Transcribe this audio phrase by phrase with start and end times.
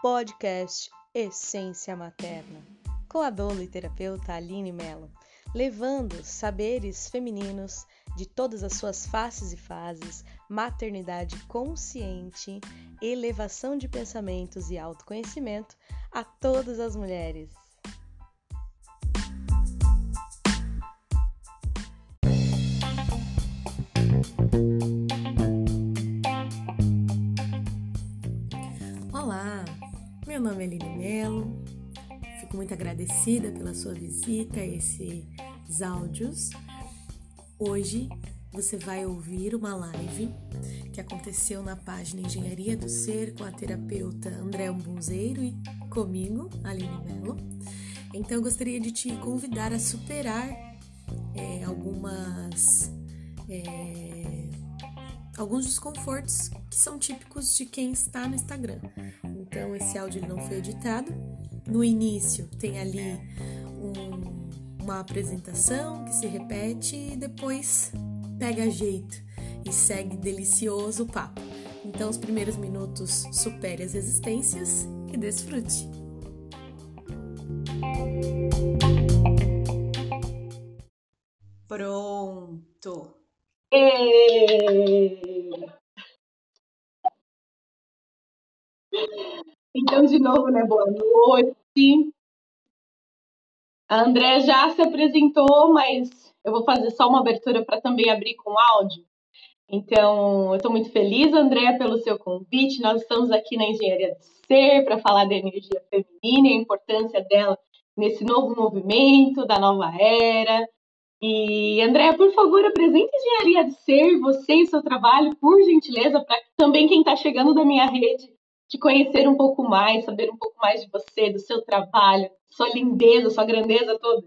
[0.00, 2.64] podcast Essência Materna,
[3.08, 5.10] com a doula e terapeuta Aline Mello,
[5.52, 7.84] levando saberes femininos
[8.16, 12.60] de todas as suas faces e fases, maternidade consciente,
[13.02, 15.76] elevação de pensamentos e autoconhecimento
[16.12, 17.50] a todas as mulheres.
[33.08, 36.50] Agradecida pela sua visita a esses áudios.
[37.58, 38.08] Hoje
[38.52, 40.28] você vai ouvir uma live
[40.92, 45.54] que aconteceu na página Engenharia do Ser com a terapeuta André Umbunzeiro e
[45.90, 47.36] comigo, Aline Mello.
[48.14, 50.48] Então eu gostaria de te convidar a superar
[51.34, 52.92] é, algumas
[53.48, 54.48] é,
[55.36, 58.80] alguns desconfortos que são típicos de quem está no Instagram.
[59.24, 61.37] Então esse áudio não foi editado.
[61.68, 63.20] No início tem ali
[63.76, 67.92] um, uma apresentação que se repete e depois
[68.38, 69.16] pega jeito
[69.66, 71.42] e segue delicioso o papo.
[71.84, 75.88] Então, os primeiros minutos supere as resistências e desfrute.
[81.66, 83.14] Pronto.
[89.74, 90.64] Então, de novo, né?
[90.64, 91.57] Boa noite.
[93.88, 96.10] A André já se apresentou, mas
[96.44, 99.02] eu vou fazer só uma abertura para também abrir com áudio.
[99.68, 102.82] Então, eu estou muito feliz, André, pelo seu convite.
[102.82, 107.20] Nós estamos aqui na Engenharia do Ser para falar da energia feminina e a importância
[107.22, 107.58] dela
[107.96, 110.66] nesse novo movimento, da nova era.
[111.20, 116.20] E, André, por favor, apresente a Engenharia do Ser, você e seu trabalho, por gentileza,
[116.20, 118.37] para também quem está chegando da minha rede
[118.68, 122.68] te conhecer um pouco mais, saber um pouco mais de você, do seu trabalho, sua
[122.70, 124.26] lindeza, sua grandeza toda.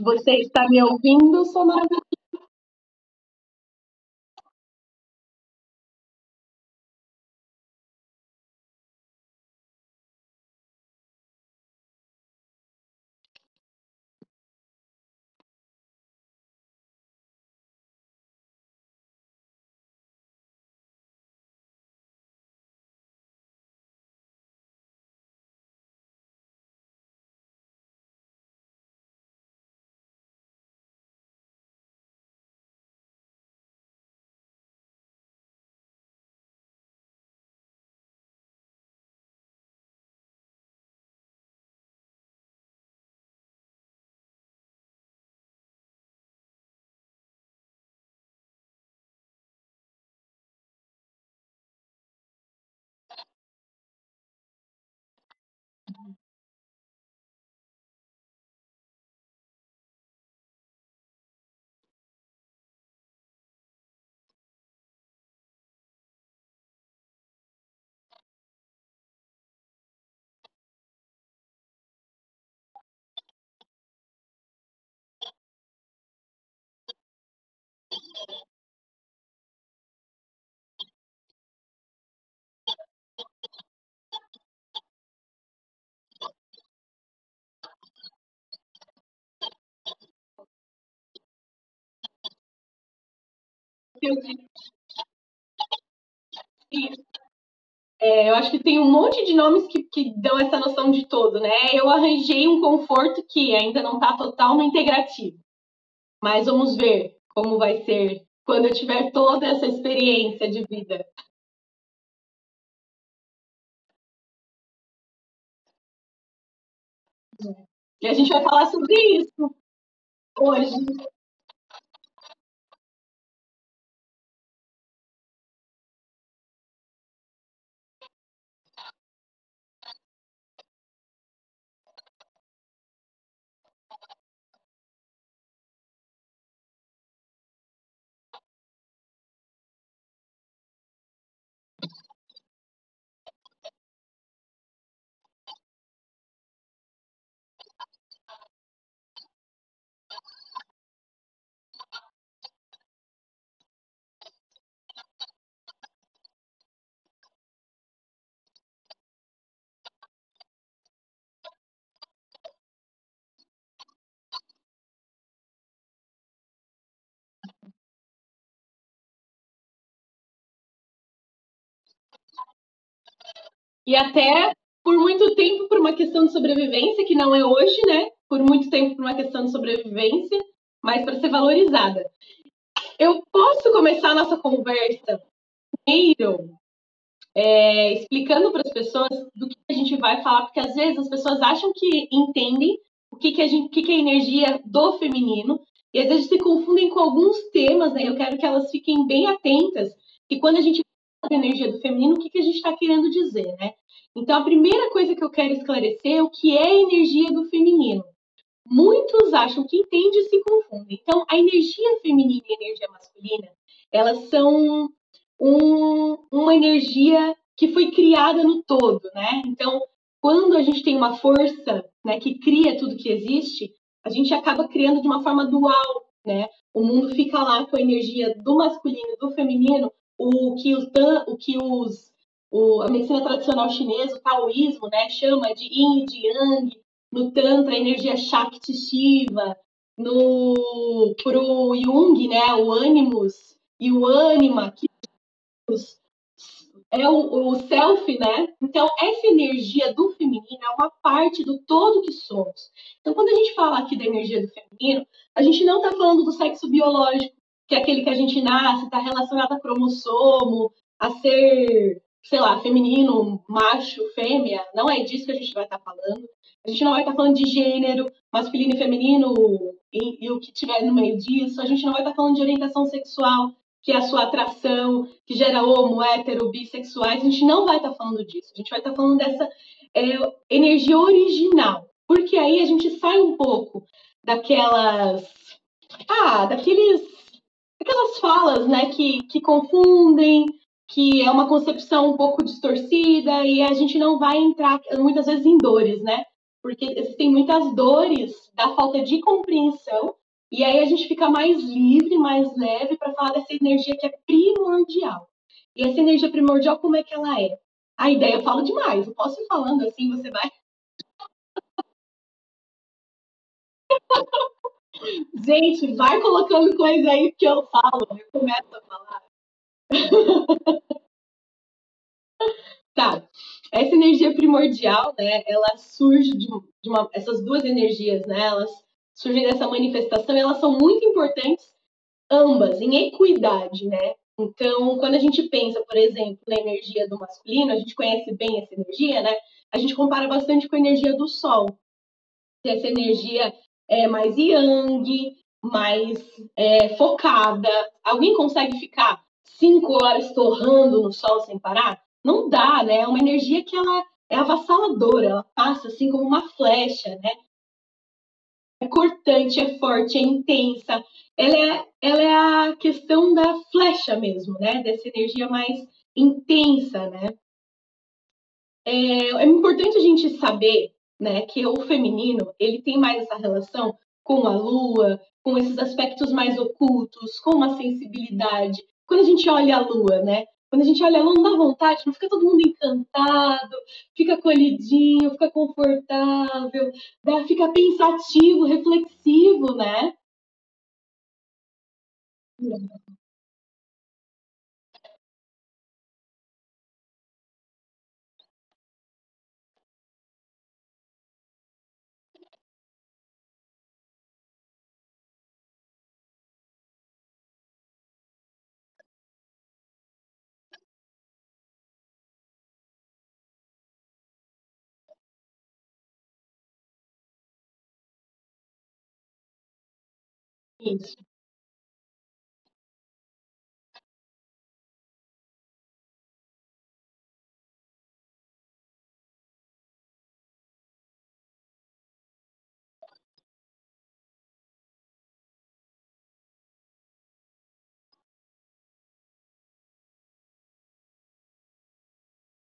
[0.00, 1.86] Você está me ouvindo, Sonora?
[98.00, 101.06] É, eu acho que tem um monte de nomes que, que dão essa noção de
[101.06, 101.50] todo, né?
[101.72, 105.38] Eu arranjei um conforto que ainda não está total no integrativo.
[106.22, 111.06] Mas vamos ver como vai ser quando eu tiver toda essa experiência de vida.
[118.00, 119.54] E a gente vai falar sobre isso
[120.38, 120.76] hoje.
[173.86, 174.52] E até
[174.82, 178.08] por muito tempo por uma questão de sobrevivência, que não é hoje, né?
[178.28, 180.38] Por muito tempo por uma questão de sobrevivência,
[180.82, 182.08] mas para ser valorizada.
[182.98, 185.22] Eu posso começar a nossa conversa
[185.84, 186.50] primeiro
[187.36, 191.08] é, explicando para as pessoas do que a gente vai falar, porque às vezes as
[191.08, 192.78] pessoas acham que entendem
[193.10, 195.60] o que, que, a gente, o que, que é a energia do feminino,
[195.92, 198.08] e às vezes se confundem com alguns temas, né?
[198.08, 199.92] Eu quero que elas fiquem bem atentas,
[200.28, 200.80] que quando a gente
[201.26, 203.74] fala da energia do feminino, o que, que a gente está querendo dizer, né?
[204.16, 207.44] Então, a primeira coisa que eu quero esclarecer é o que é a energia do
[207.46, 208.04] feminino.
[208.64, 210.98] Muitos acham que entende e se confundem.
[211.02, 213.48] Então, a energia feminina e a energia masculina,
[213.92, 214.88] elas são
[215.38, 219.42] um, uma energia que foi criada no todo, né?
[219.46, 219.80] Então,
[220.20, 223.72] quando a gente tem uma força né, que cria tudo que existe,
[224.04, 226.48] a gente acaba criando de uma forma dual, né?
[226.74, 230.84] O mundo fica lá com a energia do masculino e do feminino, o que os,
[231.26, 232.12] o que os
[232.50, 236.80] o, a medicina tradicional chinesa, o taoísmo, né, chama de yin e de yang,
[237.12, 239.56] no tantra a energia shakti shiva,
[239.96, 244.86] no pro Jung, né, o animus e o ânima, que
[246.90, 248.48] é o, o self, né?
[248.62, 252.70] Então, essa energia do feminino é uma parte do todo que somos.
[253.00, 256.24] Então, quando a gente fala aqui da energia do feminino, a gente não está falando
[256.24, 261.10] do sexo biológico, que é aquele que a gente nasce, está relacionado a cromossomo, a
[261.10, 264.64] ser, sei lá, feminino, macho, fêmea.
[264.74, 266.28] Não é disso que a gente vai estar tá falando.
[266.64, 269.34] A gente não vai estar tá falando de gênero, masculino e feminino
[269.92, 271.60] e, e, o que tiver no meio disso.
[271.60, 273.52] A gente não vai estar tá falando de orientação sexual
[273.86, 277.22] que é a sua atração, que gera homo, hétero, bissexuais.
[277.22, 278.52] A gente não vai estar tá falando disso.
[278.52, 279.48] A gente vai estar tá falando dessa
[279.94, 280.02] é,
[280.50, 281.88] energia original.
[282.04, 283.86] Porque aí a gente sai um pouco
[284.24, 285.24] daquelas.
[286.08, 287.00] Ah, daqueles.
[287.86, 290.44] Aquelas falas, né, que, que confundem,
[290.88, 295.46] que é uma concepção um pouco distorcida e a gente não vai entrar muitas vezes
[295.46, 296.24] em dores, né?
[296.60, 300.16] Porque existem muitas dores da falta de compreensão
[300.50, 304.18] e aí a gente fica mais livre, mais leve para falar dessa energia que é
[304.26, 305.28] primordial.
[305.76, 307.56] E essa energia primordial, como é que ela é?
[307.96, 310.50] A ideia, eu falo demais, eu posso ir falando assim, você vai.
[315.44, 319.22] Gente, vai colocando coisa aí que eu falo, eu começo a falar.
[322.94, 323.28] tá.
[323.72, 326.48] Essa energia primordial, né, ela surge de,
[326.86, 328.70] uma, essas duas energias, né, elas
[329.14, 331.74] surgem dessa manifestação, elas são muito importantes,
[332.30, 334.14] ambas, em equidade, né?
[334.38, 338.60] Então, quando a gente pensa, por exemplo, na energia do masculino, a gente conhece bem
[338.60, 339.34] essa energia, né?
[339.72, 341.66] A gente compara bastante com a energia do Sol.
[342.64, 343.54] Essa energia
[343.88, 346.18] é mais yang, mais
[346.56, 347.68] é, focada.
[348.04, 352.02] Alguém consegue ficar cinco horas torrando no Sol sem parar?
[352.24, 353.00] Não dá, né?
[353.00, 357.30] É uma energia que ela é avassaladora, ela passa assim como uma flecha, né?
[358.80, 361.04] é cortante, é forte, é intensa.
[361.36, 362.34] Ela é, ela é
[362.70, 364.82] a questão da flecha mesmo, né?
[364.82, 365.78] Dessa energia mais
[366.14, 367.28] intensa, né?
[368.84, 373.96] É, é importante a gente saber, né, que o feminino ele tem mais essa relação
[374.22, 378.82] com a lua, com esses aspectos mais ocultos, com uma sensibilidade.
[379.06, 380.44] Quando a gente olha a lua, né?
[380.68, 383.76] Quando a gente olha não dá vontade, não fica todo mundo encantado,
[384.16, 386.90] fica acolhidinho, fica confortável,
[387.46, 390.12] fica pensativo, reflexivo, né?
[420.86, 421.16] Isso.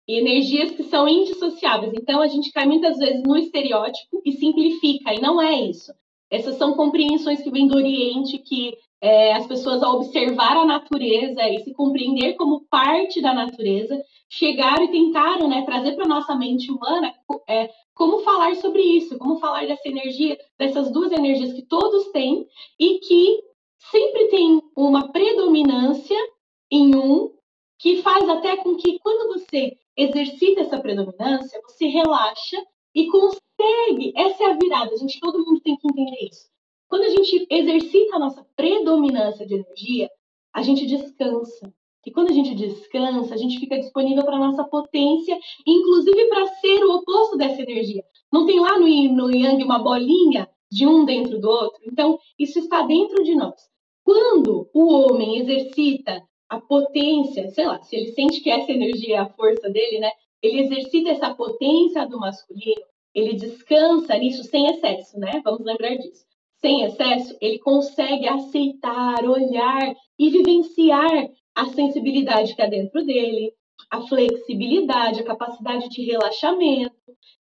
[0.07, 1.93] e energias que são indissociáveis.
[1.93, 5.93] Então, a gente cai muitas vezes no estereótipo e simplifica, e não é isso.
[6.31, 11.41] Essas são compreensões que vêm do Oriente, que é, as pessoas, ao observar a natureza
[11.49, 16.35] e se compreender como parte da natureza, chegaram e tentaram né, trazer para a nossa
[16.35, 17.13] mente humana
[17.49, 22.47] é, como falar sobre isso, como falar dessa energia, dessas duas energias que todos têm
[22.79, 23.39] e que
[23.91, 26.17] sempre tem uma predominância
[26.71, 27.31] em um,
[27.79, 32.57] que faz até com que quando você exercita essa predominância, você relaxa
[32.93, 34.13] e consegue.
[34.15, 36.49] Essa é a virada, gente, todo mundo tem que entender isso.
[36.87, 40.09] Quando a gente exercita a nossa predominância de energia,
[40.53, 41.73] a gente descansa.
[42.05, 46.47] E quando a gente descansa, a gente fica disponível para a nossa potência, inclusive para
[46.47, 48.03] ser o oposto dessa energia.
[48.31, 51.81] Não tem lá no, no Yang uma bolinha de um dentro do outro?
[51.85, 53.69] Então, isso está dentro de nós.
[54.03, 59.19] Quando o homem exercita a potência, sei lá, se ele sente que essa energia é
[59.19, 60.11] a força dele, né?
[60.41, 62.81] Ele exercita essa potência do masculino,
[63.13, 65.41] ele descansa nisso sem excesso, né?
[65.43, 66.25] Vamos lembrar disso.
[66.59, 73.53] Sem excesso, ele consegue aceitar, olhar e vivenciar a sensibilidade que há dentro dele,
[73.89, 76.95] a flexibilidade, a capacidade de relaxamento,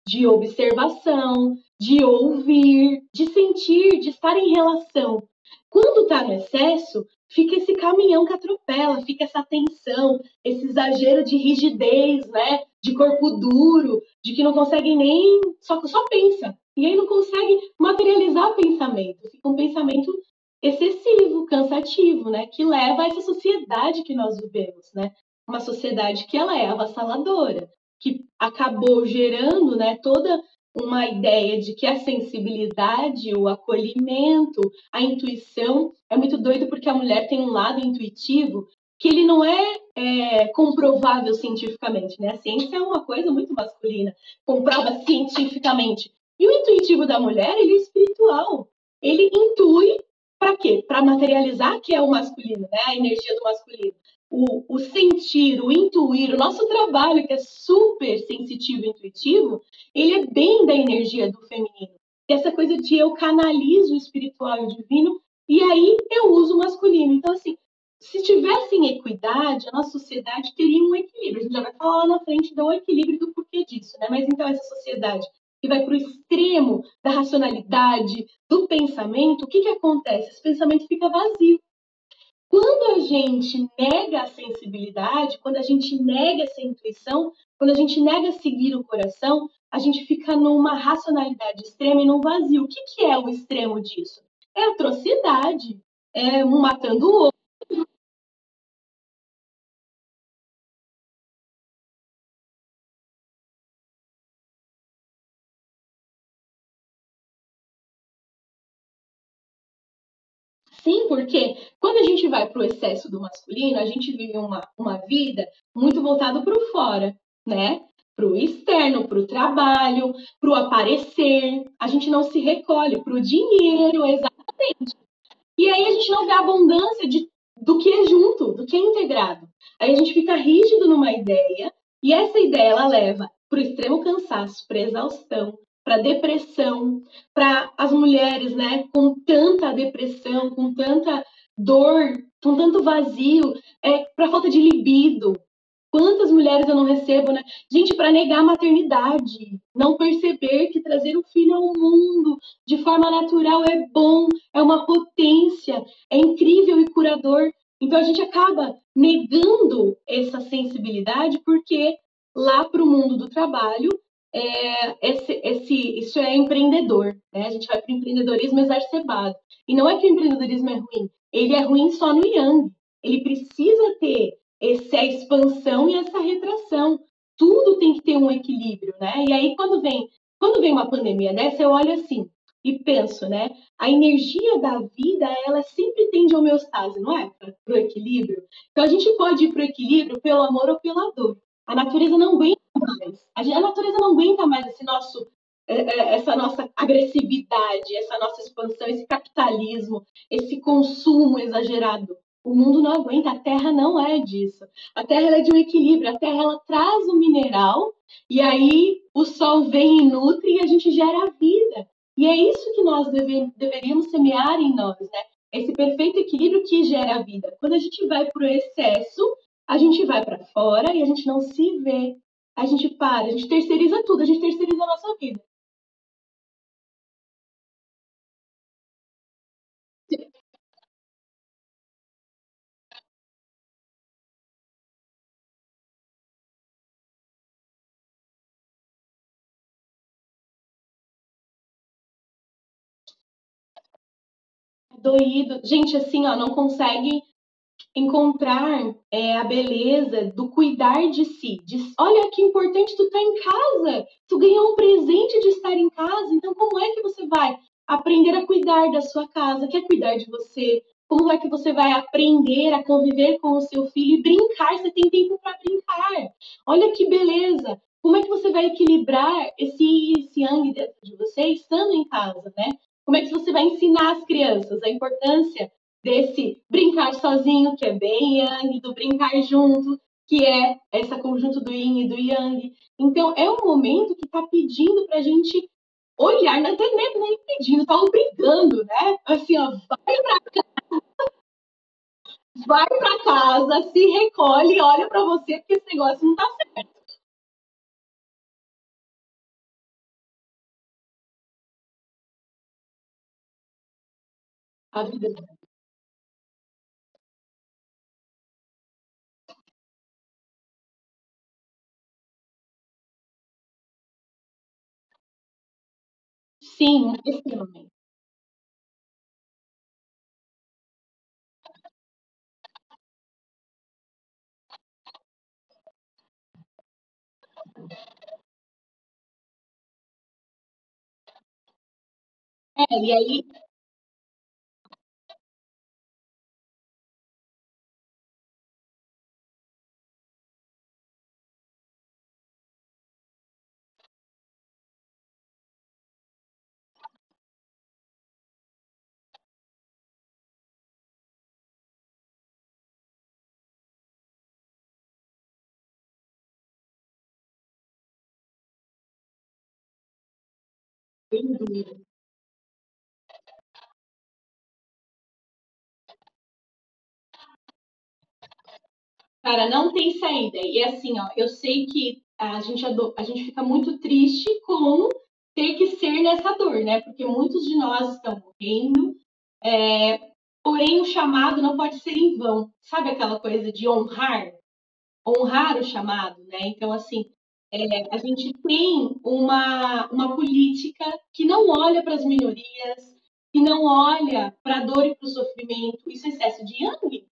[0.07, 5.21] de observação, de ouvir, de sentir, de estar em relação.
[5.69, 11.37] Quando está no excesso, fica esse caminhão que atropela, fica essa tensão, esse exagero de
[11.37, 12.63] rigidez, né?
[12.83, 15.41] De corpo duro, de que não consegue nem.
[15.59, 16.57] Só, só pensa.
[16.77, 19.29] E aí não consegue materializar pensamento.
[19.29, 20.11] Fica um pensamento
[20.61, 22.47] excessivo, cansativo, né?
[22.47, 25.11] Que leva a essa sociedade que nós vivemos, né?
[25.47, 27.69] Uma sociedade que ela é avassaladora,
[27.99, 30.41] que acabou gerando, né, toda
[30.75, 34.61] uma ideia de que a sensibilidade, o acolhimento,
[34.93, 38.67] a intuição é muito doido porque a mulher tem um lado intuitivo
[38.99, 42.31] que ele não é, é, comprovável cientificamente, né?
[42.31, 44.13] A ciência é uma coisa muito masculina,
[44.45, 46.11] comprova cientificamente.
[46.37, 48.67] E o intuitivo da mulher, ele é espiritual.
[49.01, 49.97] Ele intui
[50.37, 50.83] para quê?
[50.85, 52.79] Para materializar que é o masculino, né?
[52.85, 53.95] A energia do masculino.
[54.29, 59.61] O, o, sentir, o intuir, o nosso trabalho, que é super sensitivo e intuitivo,
[59.95, 61.93] ele é bem da energia do feminino.
[62.27, 66.57] Essa coisa de eu canalizo o espiritual e o divino, e aí eu uso o
[66.59, 67.13] masculino.
[67.13, 67.57] Então, assim,
[67.99, 71.39] se tivesse em equidade, a nossa sociedade teria um equilíbrio.
[71.39, 74.07] A gente já vai falar lá na frente do equilíbrio do porquê disso, né?
[74.09, 75.27] Mas então, essa sociedade
[75.61, 80.29] que vai para o extremo da racionalidade, do pensamento, o que, que acontece?
[80.29, 81.59] Esse pensamento fica vazio.
[82.47, 87.99] Quando a gente nega a sensibilidade, quando a gente nega essa intuição, quando a gente
[88.01, 92.63] nega seguir o coração, a gente fica numa racionalidade extrema e num vazio.
[92.63, 94.21] O que, que é o extremo disso?
[94.55, 95.79] É atrocidade,
[96.13, 97.28] é um matando o
[110.89, 114.67] Sim, porque quando a gente vai para o excesso do masculino, a gente vive uma,
[114.75, 117.15] uma vida muito voltada para o fora,
[117.45, 117.81] né?
[118.15, 121.63] Para o externo, para o trabalho, para o aparecer.
[121.79, 124.97] A gente não se recolhe para o dinheiro, exatamente.
[125.55, 128.75] E aí a gente não vê a abundância de, do que é junto, do que
[128.75, 129.47] é integrado.
[129.79, 134.03] Aí a gente fica rígido numa ideia, e essa ideia ela leva para o extremo
[134.03, 137.01] cansaço, para exaustão, para depressão,
[137.33, 141.25] para as mulheres, né, com tanta depressão, com tanta
[141.57, 145.33] dor, com tanto vazio, é, para falta de libido.
[145.91, 147.41] Quantas mulheres eu não recebo, né?
[147.71, 153.09] Gente, para negar a maternidade, não perceber que trazer o filho ao mundo de forma
[153.09, 157.51] natural é bom, é uma potência, é incrível e curador.
[157.81, 161.97] Então a gente acaba negando essa sensibilidade porque
[162.35, 163.89] lá para o mundo do trabalho
[164.33, 167.47] é, esse, esse, isso é empreendedor, né?
[167.47, 169.35] A gente vai para o empreendedorismo exacerbado.
[169.67, 172.71] E não é que o empreendedorismo é ruim, ele é ruim só no Yang.
[173.03, 176.99] Ele precisa ter essa expansão e essa retração.
[177.37, 179.25] Tudo tem que ter um equilíbrio, né?
[179.27, 182.29] E aí, quando vem, quando vem uma pandemia dessa, eu olho assim
[182.63, 183.51] e penso, né?
[183.77, 187.31] A energia da vida, ela sempre tende a homeostase, não é?
[187.39, 188.43] Para o equilíbrio.
[188.71, 191.37] Então, a gente pode ir para o equilíbrio pelo amor ou pela dor.
[191.65, 193.25] A natureza não aguenta mais.
[193.35, 195.27] A natureza não aguenta mais esse nosso,
[195.67, 202.15] é, é, essa nossa agressividade, essa nossa expansão, esse capitalismo, esse consumo exagerado.
[202.43, 204.65] O mundo não aguenta, a Terra não é disso.
[204.95, 207.93] A Terra é de um equilíbrio, a Terra ela traz o mineral
[208.29, 211.87] e aí o Sol vem e nutre e a gente gera a vida.
[212.17, 215.19] E é isso que nós deve, deveríamos semear em nós, né?
[215.53, 217.55] Esse perfeito equilíbrio que gera a vida.
[217.59, 221.25] Quando a gente vai para o excesso, a gente vai para fora e a gente
[221.25, 222.15] não se vê.
[222.59, 225.41] A gente para, a gente terceiriza tudo, a gente terceiriza a nossa vida.
[245.01, 245.59] Doído.
[245.63, 247.23] Gente, assim, ó, não consegue
[247.95, 251.57] encontrar é, a beleza do cuidar de si.
[251.65, 255.89] De, olha que importante tu tá em casa, tu ganhou um presente de estar em
[255.89, 259.67] casa, então como é que você vai aprender a cuidar da sua casa?
[259.67, 260.83] Quer cuidar de você?
[261.07, 264.77] Como é que você vai aprender a conviver com o seu filho e brincar?
[264.77, 266.31] Você tem tempo para brincar.
[266.67, 267.81] Olha que beleza.
[267.99, 272.53] Como é que você vai equilibrar esse, esse yang dentro de você estando em casa,
[272.55, 272.69] né?
[273.03, 275.71] Como é que você vai ensinar as crianças a importância
[276.03, 281.71] desse brincar sozinho, que é bem yang, do brincar junto, que é esse conjunto do
[281.71, 282.71] yin e do yang.
[282.99, 285.69] Então, é um momento que está pedindo para a gente
[286.17, 289.17] olhar, não tem nem, nem pedindo, está obrigando, né?
[289.25, 290.65] Assim, ó, vai para casa,
[292.67, 296.89] vai para casa, se recolhe, olha para você, porque esse negócio não está certo.
[304.91, 305.58] A vida.
[316.79, 317.91] Sim, extremamente.
[332.77, 333.43] É, e aí
[361.41, 361.99] dúvida.
[369.43, 370.59] Cara, não tem saída.
[370.63, 375.09] E assim, ó, eu sei que a gente, a gente fica muito triste com
[375.55, 377.01] ter que ser nessa dor, né?
[377.01, 379.15] Porque muitos de nós estão morrendo,
[379.63, 380.19] é,
[380.63, 382.71] porém o chamado não pode ser em vão.
[382.81, 384.51] Sabe aquela coisa de honrar?
[385.27, 386.59] Honrar o chamado, né?
[386.61, 387.25] Então, assim,
[387.71, 393.17] é, a gente tem uma, uma política que não olha para as minorias,
[393.51, 396.09] que não olha para a dor e para o sofrimento.
[396.09, 397.27] Isso é excesso de yang.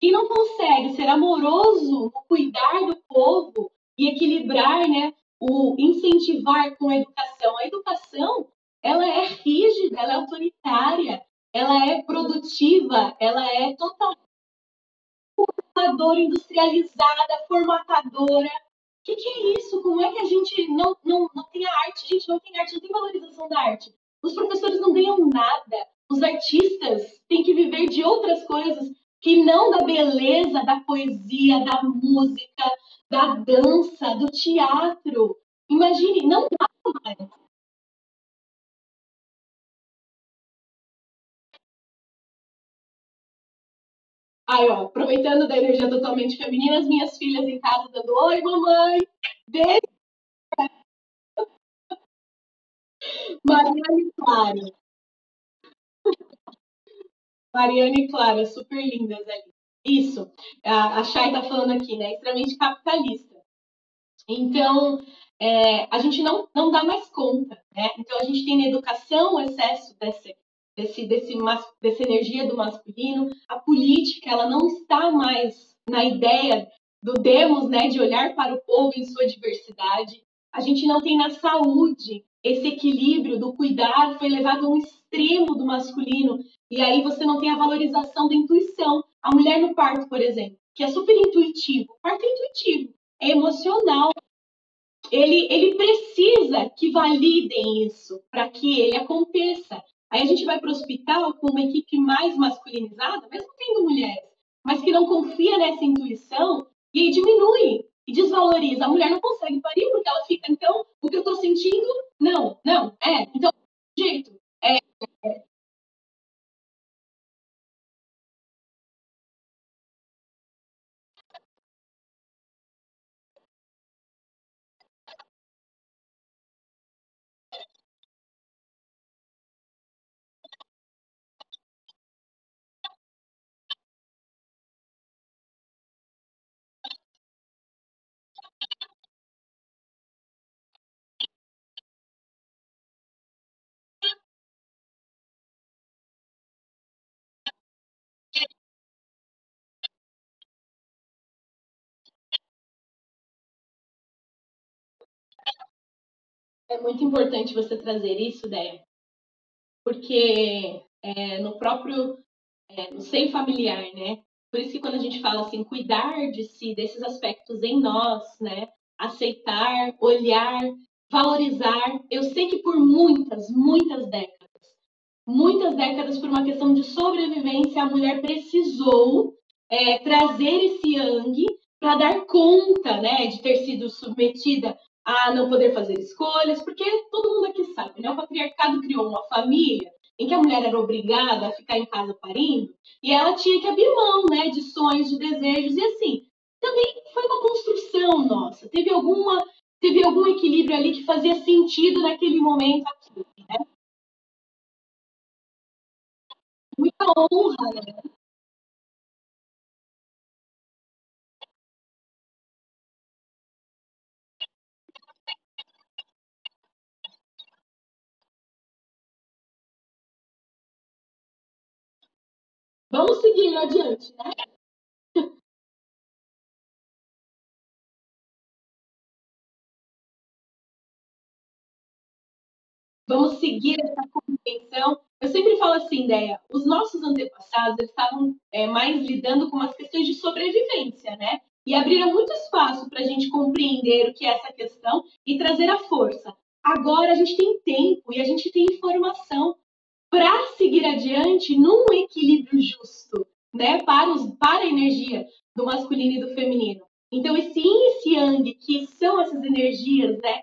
[0.00, 6.88] Quem não consegue ser amoroso no cuidar do povo e equilibrar, né, o incentivar com
[6.88, 7.58] a educação.
[7.58, 8.48] A educação,
[8.82, 11.22] ela é rígida, ela é autoritária,
[11.52, 14.20] ela é produtiva, ela é totalmente
[16.18, 18.50] industrializada, formatadora.
[19.00, 19.82] O que, que, é isso?
[19.82, 22.06] Como é que a gente não, não, não tem a arte?
[22.06, 23.94] Gente, não tem arte, não tem valorização da arte.
[24.22, 25.76] Os professores não ganham nada.
[26.10, 31.82] Os artistas têm que viver de outras coisas que não da beleza da poesia, da
[31.82, 32.64] música,
[33.10, 35.36] da dança, do teatro.
[35.68, 36.66] Imagine, não dá
[37.04, 37.18] mais.
[44.52, 48.98] Aí, ó, aproveitando da energia totalmente feminina, as minhas filhas em casa dando oi, mamãe.
[49.46, 49.80] Beijo.
[53.44, 54.60] Mariana e Clara.
[57.54, 59.54] Mariana e Clara, super lindas ali.
[59.84, 60.32] Isso.
[60.64, 62.14] A Chay tá falando aqui, né?
[62.14, 63.40] Extremamente capitalista.
[64.28, 64.98] Então,
[65.40, 67.88] é, a gente não, não dá mais conta, né?
[67.98, 70.36] Então, a gente tem na educação o excesso desse,
[70.76, 71.34] desse, desse,
[71.80, 73.30] dessa energia do masculino.
[73.48, 76.68] A política, ela não está mais na ideia
[77.02, 77.88] do demos, né?
[77.88, 80.22] De olhar para o povo em sua diversidade.
[80.52, 85.54] A gente não tem na saúde esse equilíbrio do cuidar, foi levado a um extremo
[85.54, 86.38] do masculino.
[86.70, 89.04] E aí você não tem a valorização da intuição.
[89.22, 91.92] A mulher no parto, por exemplo, que é super intuitivo.
[91.92, 94.10] O parto é intuitivo, é emocional.
[95.10, 99.82] Ele, ele precisa que validem isso para que ele aconteça.
[100.10, 104.28] Aí a gente vai para o hospital com uma equipe mais masculinizada, mesmo tendo mulheres,
[104.64, 108.84] mas que não confia nessa intuição e aí diminui e desvaloriza.
[108.84, 111.86] A mulher não consegue parir porque ela fica, então, o que eu estou sentindo,
[112.20, 113.22] não, não, é.
[113.34, 113.52] Então,
[113.96, 114.78] jeito, é,
[115.24, 115.44] é
[156.70, 158.80] É muito importante você trazer isso, Déia,
[159.84, 162.18] porque é, no próprio
[162.70, 164.22] é, no seio familiar, né?
[164.52, 168.22] Por isso que quando a gente fala assim, cuidar de si, desses aspectos em nós,
[168.40, 168.68] né?
[168.96, 170.60] Aceitar, olhar,
[171.10, 172.00] valorizar.
[172.08, 174.76] Eu sei que por muitas, muitas décadas,
[175.26, 179.34] muitas décadas por uma questão de sobrevivência, a mulher precisou
[179.68, 181.46] é, trazer esse yang
[181.80, 184.78] para dar conta, né, de ter sido submetida
[185.10, 188.10] a não poder fazer escolhas, porque todo mundo aqui sabe, né?
[188.10, 192.14] O patriarcado criou uma família em que a mulher era obrigada a ficar em casa
[192.20, 196.22] parindo e ela tinha que abrir mão, né, de sonhos, de desejos e assim.
[196.60, 198.68] Também foi uma construção nossa.
[198.68, 199.42] Teve alguma
[199.80, 203.56] teve algum equilíbrio ali que fazia sentido naquele momento aqui, né?
[206.78, 208.19] Muita honra, né?
[222.90, 224.32] Vamos seguir adiante, né?
[233.08, 235.00] Vamos seguir essa compreensão.
[235.20, 239.74] Eu sempre falo assim, ideia, os nossos antepassados eles estavam é, mais lidando com as
[239.74, 241.40] questões de sobrevivência, né?
[241.66, 245.68] E abriram muito espaço para a gente compreender o que é essa questão e trazer
[245.68, 246.34] a força.
[246.62, 249.56] Agora a gente tem tempo e a gente tem informação
[250.10, 253.82] para seguir adiante num equilíbrio justo, né?
[253.84, 256.84] Para, os, para a energia do masculino e do feminino.
[257.12, 260.42] Então, esse yin e esse yang, que são essas energias, né?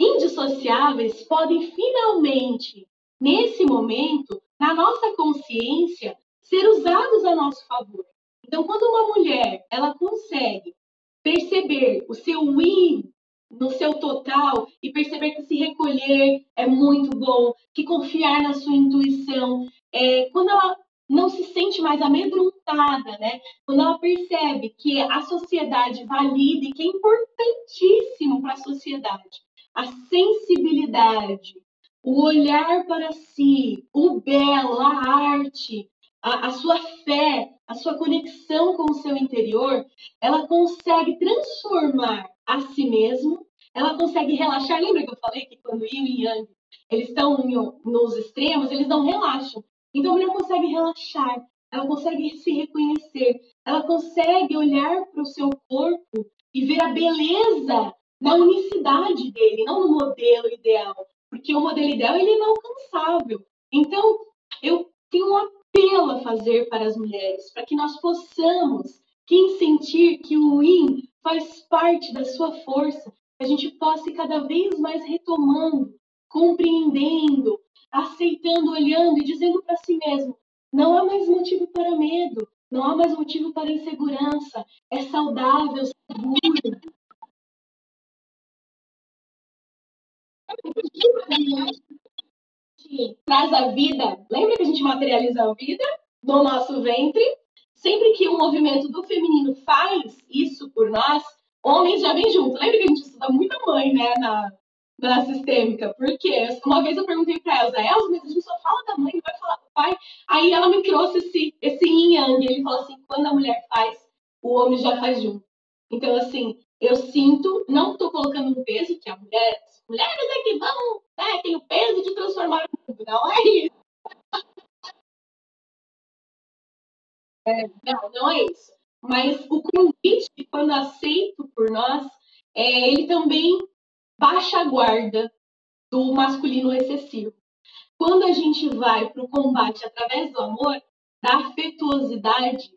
[0.00, 2.88] indissociáveis podem finalmente,
[3.20, 8.04] nesse momento, na nossa consciência, ser usados a nosso favor.
[8.44, 10.74] Então, quando uma mulher ela consegue
[11.22, 13.12] perceber o seu win
[13.50, 18.74] no seu total e perceber que se recolher é muito bom, que confiar na sua
[18.74, 20.76] intuição, é, quando ela
[21.08, 23.40] não se sente mais amedrontada, né?
[23.66, 29.40] Quando ela percebe que a sociedade valida e que é importantíssimo para a sociedade
[29.74, 31.54] a sensibilidade,
[32.02, 35.88] o olhar para si, o belo, a arte,
[36.22, 39.84] a, a, sua fé, a sua conexão com o seu interior,
[40.20, 44.80] ela consegue transformar a si mesmo, ela consegue relaxar.
[44.80, 46.48] Lembra que eu falei que quando Yin e Yang
[46.90, 47.38] eles estão
[47.84, 49.64] nos extremos, eles não relaxam.
[49.94, 55.50] Então a mulher consegue relaxar, ela consegue se reconhecer, ela consegue olhar para o seu
[55.68, 60.94] corpo e ver a beleza na unicidade dele, não no modelo ideal,
[61.28, 63.40] porque o modelo ideal ele é inalcançável.
[63.72, 64.18] Então,
[64.62, 70.18] eu tenho um apelo a fazer para as mulheres, para que nós possamos quem sentir
[70.18, 74.78] que o Yin faz parte da sua força, que a gente possa ir cada vez
[74.78, 75.94] mais retomando,
[76.28, 77.58] compreendendo,
[77.90, 80.38] aceitando, olhando e dizendo para si mesmo:
[80.72, 86.40] não há mais motivo para medo, não há mais motivo para insegurança, é saudável, seguro,
[93.24, 94.26] traz a vida.
[94.30, 95.84] Lembra que a gente materializa a vida
[96.22, 97.22] no nosso ventre?
[97.80, 101.22] Sempre que o movimento do feminino faz isso por nós,
[101.64, 102.58] homens já vêm junto.
[102.58, 104.52] Lembra que a gente estuda muita mãe, né, na,
[104.98, 105.94] na sistêmica?
[105.96, 109.12] Porque uma vez eu perguntei para Elsa, Elsa, mas a gente só fala da mãe,
[109.14, 109.96] não vai falar do pai.
[110.28, 112.44] Aí ela me trouxe esse, esse yin yang.
[112.44, 113.98] Ele falou assim: quando a mulher faz,
[114.42, 115.42] o homem já faz junto.
[115.90, 119.58] Então, assim, eu sinto, não estou colocando um peso que a mulher
[119.90, 123.04] mulheres é que vão, né, tem o peso de transformar o mundo.
[123.04, 123.79] Não é isso.
[127.46, 128.72] É, não, não é isso.
[129.02, 132.06] Mas o convite, quando aceito por nós,
[132.54, 133.58] é, ele também
[134.18, 135.32] baixa a guarda
[135.90, 137.34] do masculino excessivo.
[137.96, 140.80] Quando a gente vai para o combate através do amor,
[141.22, 142.70] da afetuosidade,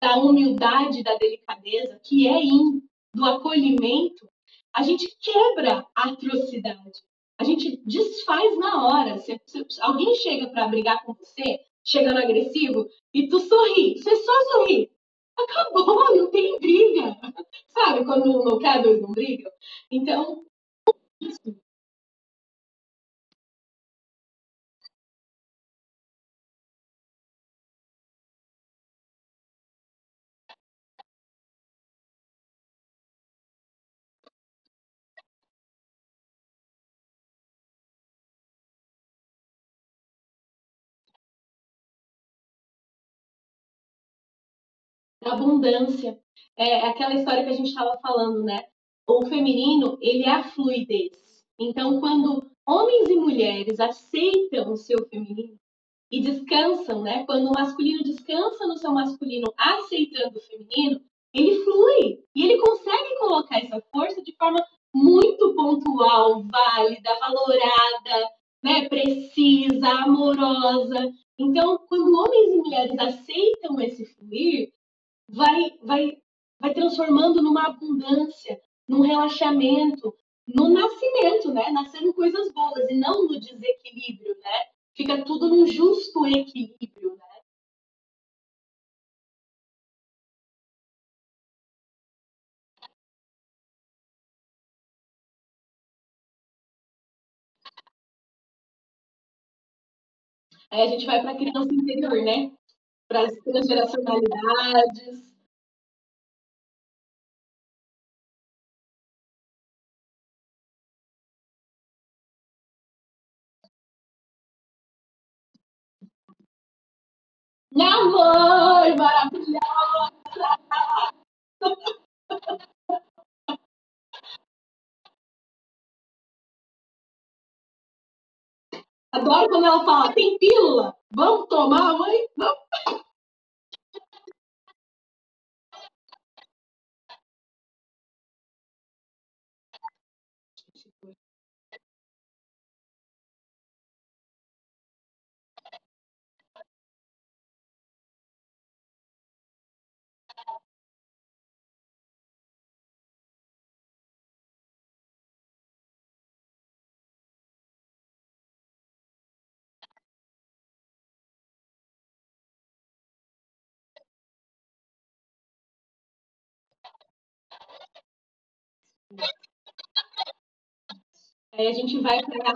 [0.00, 2.82] da humildade, da delicadeza, que é in,
[3.14, 4.28] do acolhimento,
[4.72, 7.02] a gente quebra a atrocidade.
[7.38, 9.18] A gente desfaz na hora.
[9.18, 14.32] Se, se alguém chega para brigar com você, chegando agressivo, e tu sorri, você só
[14.52, 14.90] sorri.
[15.36, 17.16] Acabou, não tem briga.
[17.68, 19.50] Sabe quando não quer, dois não brigam?
[19.90, 20.44] Então,
[21.20, 21.63] isso.
[45.32, 46.18] Abundância.
[46.56, 48.64] É aquela história que a gente estava falando, né?
[49.06, 51.44] O feminino, ele é a fluidez.
[51.58, 55.58] Então, quando homens e mulheres aceitam o seu feminino
[56.10, 57.24] e descansam, né?
[57.26, 61.00] Quando o masculino descansa no seu masculino, aceitando o feminino,
[61.32, 68.30] ele flui e ele consegue colocar essa força de forma muito pontual, válida, valorada,
[68.62, 71.12] né, precisa, amorosa.
[71.36, 74.72] Então, quando homens e mulheres aceitam esse fluir,
[75.34, 76.18] vai, vai,
[76.60, 80.14] vai transformando numa abundância, num relaxamento,
[80.46, 81.70] no nascimento, né?
[81.70, 84.66] Nascendo coisas boas e não no desequilíbrio, né?
[84.94, 87.24] Fica tudo num justo equilíbrio, né?
[100.70, 102.53] Aí a gente vai para a criança interior, né?
[103.14, 105.34] Para as transgeracionalidades.
[117.70, 119.60] Minha mãe, maravilhosa!
[129.12, 130.96] Adoro quando ela fala, tem pílula?
[131.12, 132.26] Vamos tomar, mãe?
[132.36, 133.03] Vamos.
[171.52, 172.54] Aí a gente vai para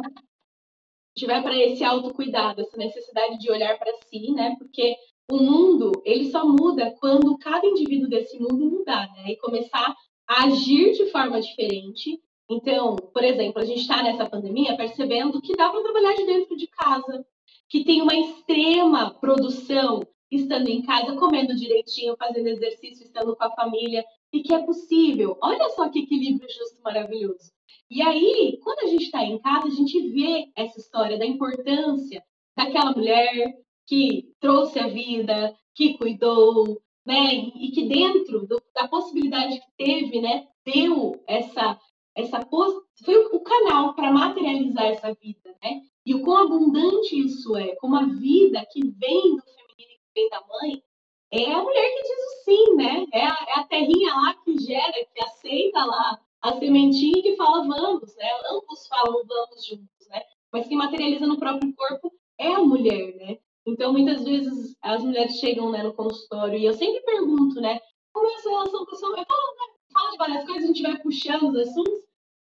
[1.18, 4.55] gente para esse autocuidado, essa necessidade de olhar para si, né?
[4.59, 4.97] Porque
[5.31, 9.33] o mundo, ele só muda quando cada indivíduo desse mundo mudar, né?
[9.33, 9.94] E começar
[10.27, 12.21] a agir de forma diferente.
[12.49, 16.57] Então, por exemplo, a gente está nessa pandemia percebendo que dá para trabalhar de dentro
[16.57, 17.27] de casa,
[17.68, 23.55] que tem uma extrema produção estando em casa, comendo direitinho, fazendo exercício, estando com a
[23.55, 25.38] família, e que é possível.
[25.43, 27.53] Olha só que equilíbrio justo maravilhoso.
[27.91, 32.23] E aí, quando a gente está em casa, a gente vê essa história da importância
[32.57, 33.55] daquela mulher
[33.87, 37.35] que trouxe a vida, que cuidou, né?
[37.35, 41.79] E que dentro do, da possibilidade que teve, né, deu essa
[42.14, 42.45] essa
[43.05, 45.83] foi o canal para materializar essa vida, né?
[46.05, 50.12] E o quão abundante isso é, como a vida que vem do feminino e que
[50.14, 50.83] vem da mãe,
[51.31, 53.07] é a mulher que diz o sim, né?
[53.12, 57.67] É a, é a terrinha lá que gera, que aceita lá a sementinha que fala
[57.67, 58.29] vamos, né?
[58.51, 60.23] Ambos falam vamos juntos, né?
[60.53, 63.38] Mas quem materializa no próprio corpo é a mulher, né?
[63.67, 67.79] Então, muitas vezes as mulheres chegam né, no consultório e eu sempre pergunto, né?
[68.12, 69.25] Como é a sua relação com a sua mãe?
[69.27, 69.75] Fala, né?
[69.93, 72.01] fala de várias coisas, a gente vai puxando os assuntos,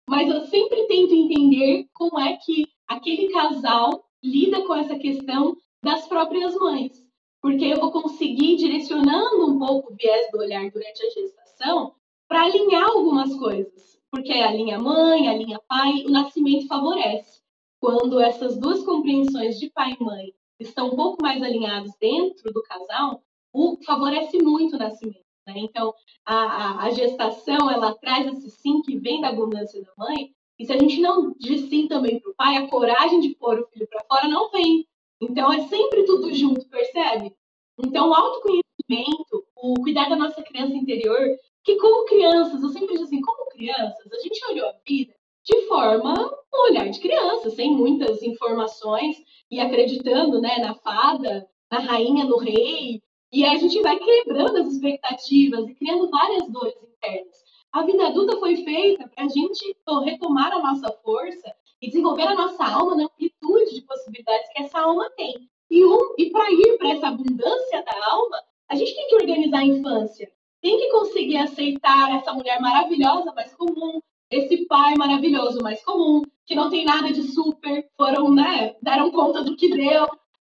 [0.08, 6.06] mas eu sempre tento entender como é que aquele casal lida com essa questão das
[6.06, 7.05] próprias mães.
[7.46, 11.94] Porque eu vou conseguir, direcionando um pouco o viés do olhar durante a gestação,
[12.26, 13.96] para alinhar algumas coisas.
[14.10, 17.40] Porque a linha mãe, a linha pai, o nascimento favorece.
[17.80, 22.64] Quando essas duas compreensões de pai e mãe estão um pouco mais alinhados dentro do
[22.64, 25.24] casal, o favorece muito o nascimento.
[25.46, 25.54] Né?
[25.58, 30.34] Então, a, a, a, gestação, ela traz esse sim que vem da abundância da mãe,
[30.58, 33.60] e se a gente não diz sim também para o pai, a coragem de pôr
[33.60, 34.84] o filho para fora não vem.
[35.20, 37.34] Então, é sempre tudo junto, percebe?
[37.78, 41.18] Então, o autoconhecimento, o cuidar da nossa criança interior,
[41.64, 45.14] que como crianças, eu sempre digo assim, como crianças, a gente olhou a vida
[45.46, 46.12] de forma,
[46.52, 49.16] um olhar de criança, sem muitas informações,
[49.48, 53.00] e acreditando né, na fada, na rainha, no rei,
[53.32, 57.36] e a gente vai quebrando as expectativas e criando várias dores internas.
[57.72, 62.34] A vida adulta foi feita para a gente retomar a nossa força e desenvolver a
[62.34, 65.34] nossa alma na amplitude de possibilidades que essa alma tem.
[65.70, 69.58] E, um, e para ir para essa abundância da alma, a gente tem que organizar
[69.58, 70.30] a infância.
[70.60, 76.54] Tem que conseguir aceitar essa mulher maravilhosa, mas comum, esse pai maravilhoso, mas comum, que
[76.54, 80.08] não tem nada de super, foram, né, deram conta do que deu,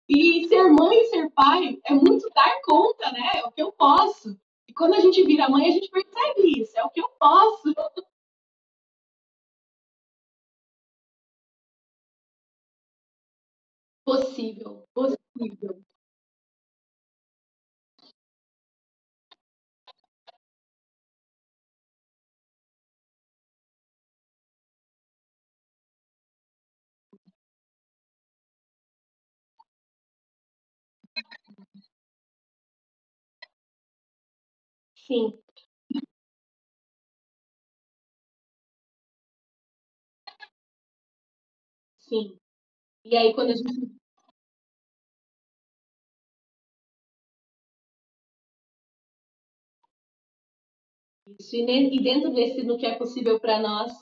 [0.08, 3.30] e ser mãe e ser pai é muito dar conta, né?
[3.34, 4.38] É o que eu posso.
[4.66, 6.78] E quando a gente vira mãe, a gente percebe isso.
[6.78, 7.74] É o que eu posso.
[14.08, 15.74] Possível, possível.
[35.06, 35.32] Sim.
[41.98, 42.38] Sim.
[43.10, 43.98] E aí, quando a gente
[51.38, 53.92] Isso, e, dentro desse, no que é possível para nós,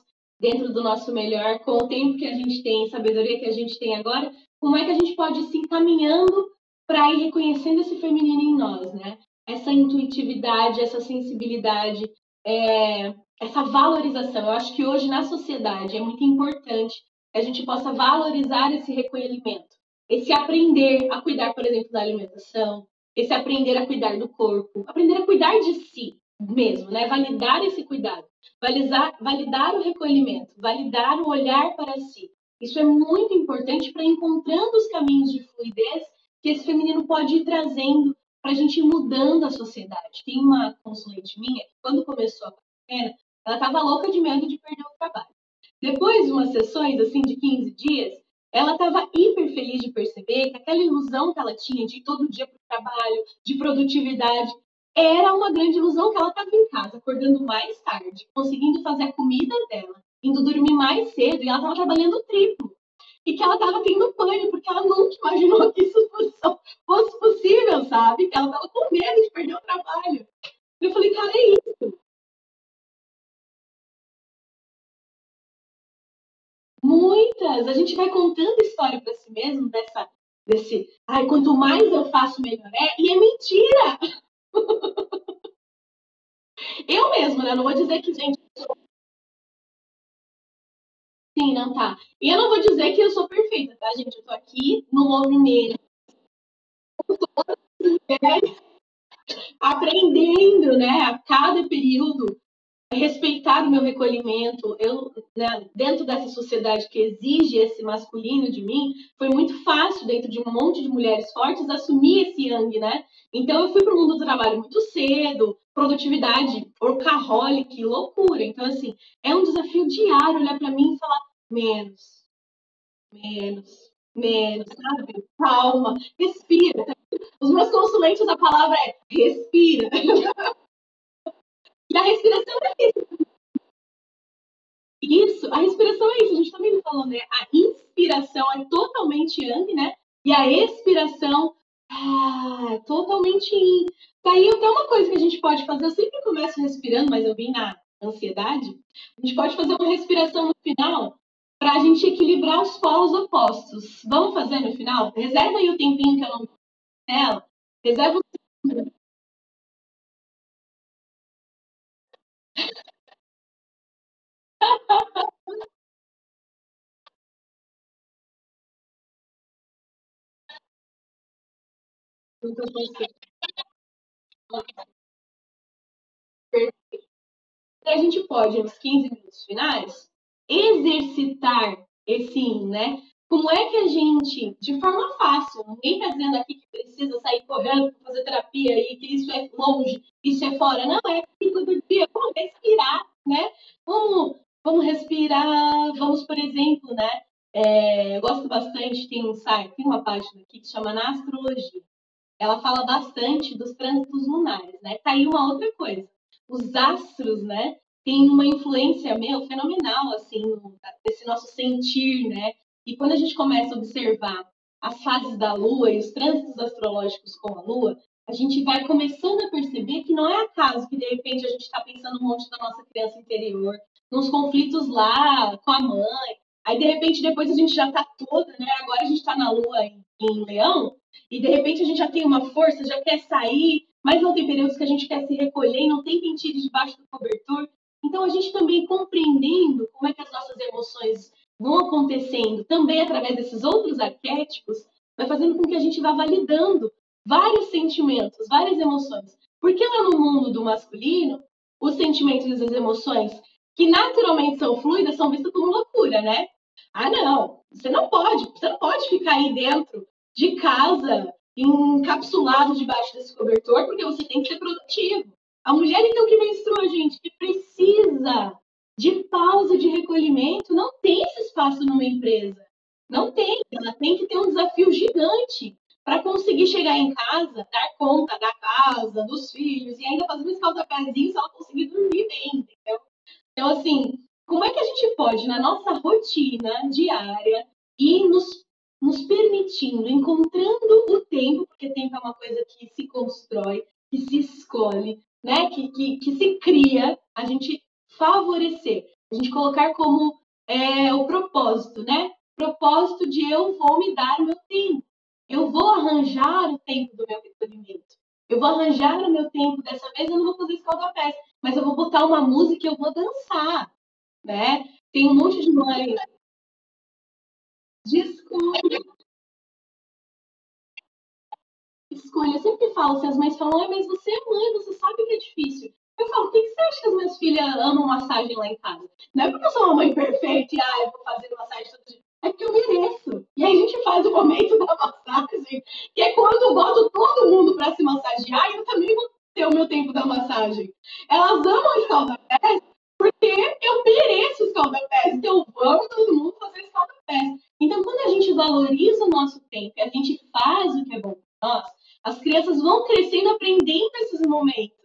[0.40, 3.78] dentro do nosso melhor, com o tempo que a gente tem, sabedoria que a gente
[3.78, 6.48] tem agora, como é que a gente pode se encaminhando
[6.86, 9.18] para ir reconhecendo esse feminino em nós, né?
[9.46, 12.10] Essa intuitividade, essa sensibilidade,
[12.44, 14.42] é, essa valorização.
[14.46, 16.94] Eu acho que hoje na sociedade é muito importante
[17.32, 19.76] que a gente possa valorizar esse recolhimento,
[20.08, 25.16] esse aprender a cuidar, por exemplo, da alimentação, esse aprender a cuidar do corpo, aprender
[25.16, 27.08] a cuidar de si, mesmo, né?
[27.08, 28.26] Validar esse cuidado,
[28.60, 32.30] validar, validar o recolhimento, validar o olhar para si.
[32.60, 36.04] Isso é muito importante para encontrando os caminhos de fluidez
[36.42, 40.22] que esse feminino pode ir trazendo para a gente ir mudando a sociedade.
[40.24, 44.58] Tem uma consulente minha que, quando começou a quarentena, ela estava louca de medo de
[44.58, 45.35] perder o trabalho.
[45.82, 48.14] Depois de umas sessões assim de 15 dias,
[48.52, 52.28] ela estava hiper feliz de perceber que aquela ilusão que ela tinha de ir todo
[52.28, 54.52] dia para o trabalho, de produtividade,
[54.96, 59.12] era uma grande ilusão que ela estava em casa, acordando mais tarde, conseguindo fazer a
[59.12, 62.74] comida dela, indo dormir mais cedo, e ela estava trabalhando triplo.
[63.26, 66.08] E que ela estava tendo pânico, porque ela nunca imaginou que isso
[66.86, 68.28] fosse possível, sabe?
[68.28, 70.26] Que ela estava com medo de perder o trabalho.
[70.80, 71.98] Eu falei, cara, é isso.
[76.86, 77.66] Muitas.
[77.66, 80.08] A gente vai contando história para si mesmo dessa,
[80.46, 83.00] desse, ai, quanto mais eu faço, melhor é.
[83.00, 83.98] E é mentira.
[86.88, 87.54] Eu mesma, né?
[87.54, 88.40] Não vou dizer que, gente.
[91.38, 91.98] Sim, não tá.
[92.20, 94.16] E eu não vou dizer que eu sou perfeita, tá, gente?
[94.16, 95.78] Eu tô aqui no movimento.
[99.60, 101.02] Aprendendo, né?
[101.02, 102.40] A cada período
[102.92, 108.94] respeitar o meu recolhimento, eu, né, dentro dessa sociedade que exige esse masculino de mim,
[109.18, 113.04] foi muito fácil, dentro de um monte de mulheres fortes, assumir esse yang, né?
[113.32, 118.44] Então, eu fui para o mundo do trabalho muito cedo, produtividade, workaholic, loucura.
[118.44, 121.20] Então, assim, é um desafio diário olhar para mim e falar
[121.50, 122.24] menos,
[123.12, 125.24] menos, menos, sabe?
[125.38, 126.84] Calma, respira.
[127.40, 129.90] Os meus consulentes, a palavra é respira.
[131.90, 133.26] E a respiração é isso.
[135.02, 136.32] Isso, a respiração é isso.
[136.32, 137.20] A gente também tá falando, né?
[137.30, 139.94] A inspiração é totalmente yang, né?
[140.24, 141.54] E a expiração
[141.90, 143.86] ah, é totalmente yin.
[144.24, 147.34] Daí até uma coisa que a gente pode fazer, eu sempre começo respirando, mas eu
[147.34, 148.76] vim na ansiedade.
[149.18, 151.16] A gente pode fazer uma respiração no final
[151.58, 154.02] para a gente equilibrar os polos opostos.
[154.04, 155.12] Vamos fazer no final?
[155.14, 156.48] Reserva aí o tempinho que eu não
[157.08, 157.46] nela.
[157.84, 158.22] Reserva o
[177.84, 180.10] A gente pode, nos 15 minutos finais,
[180.48, 183.02] exercitar esse né?
[183.28, 187.44] Como é que a gente, de forma fácil, ninguém está dizendo aqui que precisa sair
[187.44, 190.86] correndo para fazer terapia e que isso é longe, isso é fora.
[190.86, 193.50] Não, é todo dia, vamos respirar, né?
[193.84, 197.08] Vamos, vamos respirar, vamos, por exemplo, né?
[197.54, 201.82] É, eu gosto bastante, tem um site, tem uma página aqui que chama Na Astrologia.
[202.36, 204.98] Ela fala bastante dos trânsitos lunares, né?
[204.98, 206.10] Tá aí uma outra coisa.
[206.48, 207.76] Os astros, né?
[208.04, 210.42] Tem uma influência, meu, fenomenal, assim,
[211.04, 212.52] desse nosso sentir, né?
[212.84, 214.50] E quando a gente começa a observar
[214.82, 217.96] as fases da Lua e os trânsitos astrológicos com a Lua,
[218.28, 221.62] a gente vai começando a perceber que não é acaso que de repente a gente
[221.62, 223.76] está pensando um monte da nossa criança interior,
[224.10, 226.36] nos conflitos lá com a mãe.
[226.64, 228.66] Aí de repente depois a gente já está toda, né?
[228.82, 230.96] Agora a gente está na Lua em, em Leão
[231.30, 234.46] e de repente a gente já tem uma força, já quer sair, mas não tem
[234.46, 237.68] períodos que a gente quer se recolher e não tem tire debaixo do cobertor.
[238.04, 243.34] Então a gente também compreendendo como é que as nossas emoções vão acontecendo também através
[243.34, 244.78] desses outros arquétipos,
[245.16, 246.92] vai fazendo com que a gente vá validando
[247.24, 249.36] vários sentimentos, várias emoções.
[249.60, 251.42] Porque lá no mundo do masculino,
[251.80, 253.32] os sentimentos e as emoções,
[253.76, 256.48] que naturalmente são fluidas, são vistas como loucura, né?
[256.92, 263.14] Ah, não, você não pode, você não pode ficar aí dentro de casa, encapsulado debaixo
[263.14, 265.30] desse cobertor, porque você tem que ser produtivo.
[265.62, 268.58] A mulher, então, que menstrua, gente, que precisa
[268.98, 272.64] de pausa de recolhimento, não tem esse espaço numa empresa.
[273.10, 273.60] Não tem.
[273.70, 278.52] Ela tem que ter um desafio gigante para conseguir chegar em casa, dar conta da
[278.54, 283.00] casa, dos filhos, e ainda fazer um escalda-pezinho se ela conseguir dormir bem, entendeu?
[283.56, 287.66] Então, assim, como é que a gente pode, na nossa rotina diária,
[287.98, 288.44] ir nos,
[289.00, 294.40] nos permitindo, encontrando o tempo, porque tempo é uma coisa que se constrói, que se
[294.40, 295.70] escolhe, né?
[295.70, 297.82] que, que, que se cria, a gente
[298.18, 302.32] favorecer, a gente colocar como é, o propósito, né?
[302.56, 305.02] Propósito de eu vou me dar meu tempo,
[305.48, 308.16] eu vou arranjar o tempo do meu recolhimento,
[308.48, 311.84] eu vou arranjar o meu tempo, dessa vez eu não vou fazer escalda-pés, mas eu
[311.84, 313.92] vou botar uma música e eu vou dançar,
[314.44, 314.84] né?
[315.12, 316.14] Tem um monte de mãe.
[318.04, 318.78] Desculpa.
[322.10, 322.56] Escolha.
[322.56, 325.32] Eu sempre falo, se as mães falam, ah, mas você é mãe, você sabe que
[325.34, 325.94] é difícil.
[326.18, 329.08] Eu falo, o que você acha que as minhas filhas amam massagem lá em casa?
[329.34, 332.04] Não é porque eu sou uma mãe perfeita e ah, eu vou fazer massagem todo
[332.06, 332.25] dia.
[332.46, 333.46] É eu mereço.
[333.56, 335.82] E aí a gente faz o momento da massagem,
[336.14, 339.66] que é quando eu boto todo mundo para se massagear e eu também vou ter
[339.66, 340.92] o meu tempo da massagem.
[341.30, 342.82] Elas amam escalda-pés
[343.18, 345.34] porque eu mereço escalda-pés.
[345.34, 347.60] Então vamos todo mundo fazer escalda-pés.
[347.80, 351.20] Então quando a gente valoriza o nosso tempo e a gente faz o que é
[351.20, 351.84] bom para nós,
[352.24, 354.96] as crianças vão crescendo aprendendo esses momentos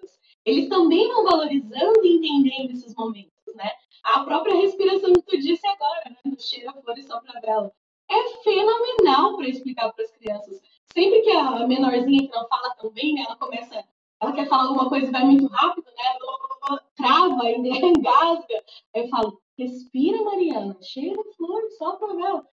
[0.46, 3.70] eles também vão valorizando e entendendo esses momentos, né?
[4.04, 6.18] A própria respiração que tu disse agora, né?
[6.42, 7.72] Do cheiro a flor e sopra a vela.
[8.10, 10.60] É fenomenal para explicar para as crianças.
[10.92, 13.26] Sempre que a menorzinha que não fala tão bem, né?
[13.28, 13.86] Ela começa,
[14.20, 16.80] ela quer falar alguma coisa e vai muito rápido, né?
[16.96, 18.64] Trava, engasga.
[18.96, 22.48] Aí eu falo, respira, Mariana, cheira a flor, sopra a vela.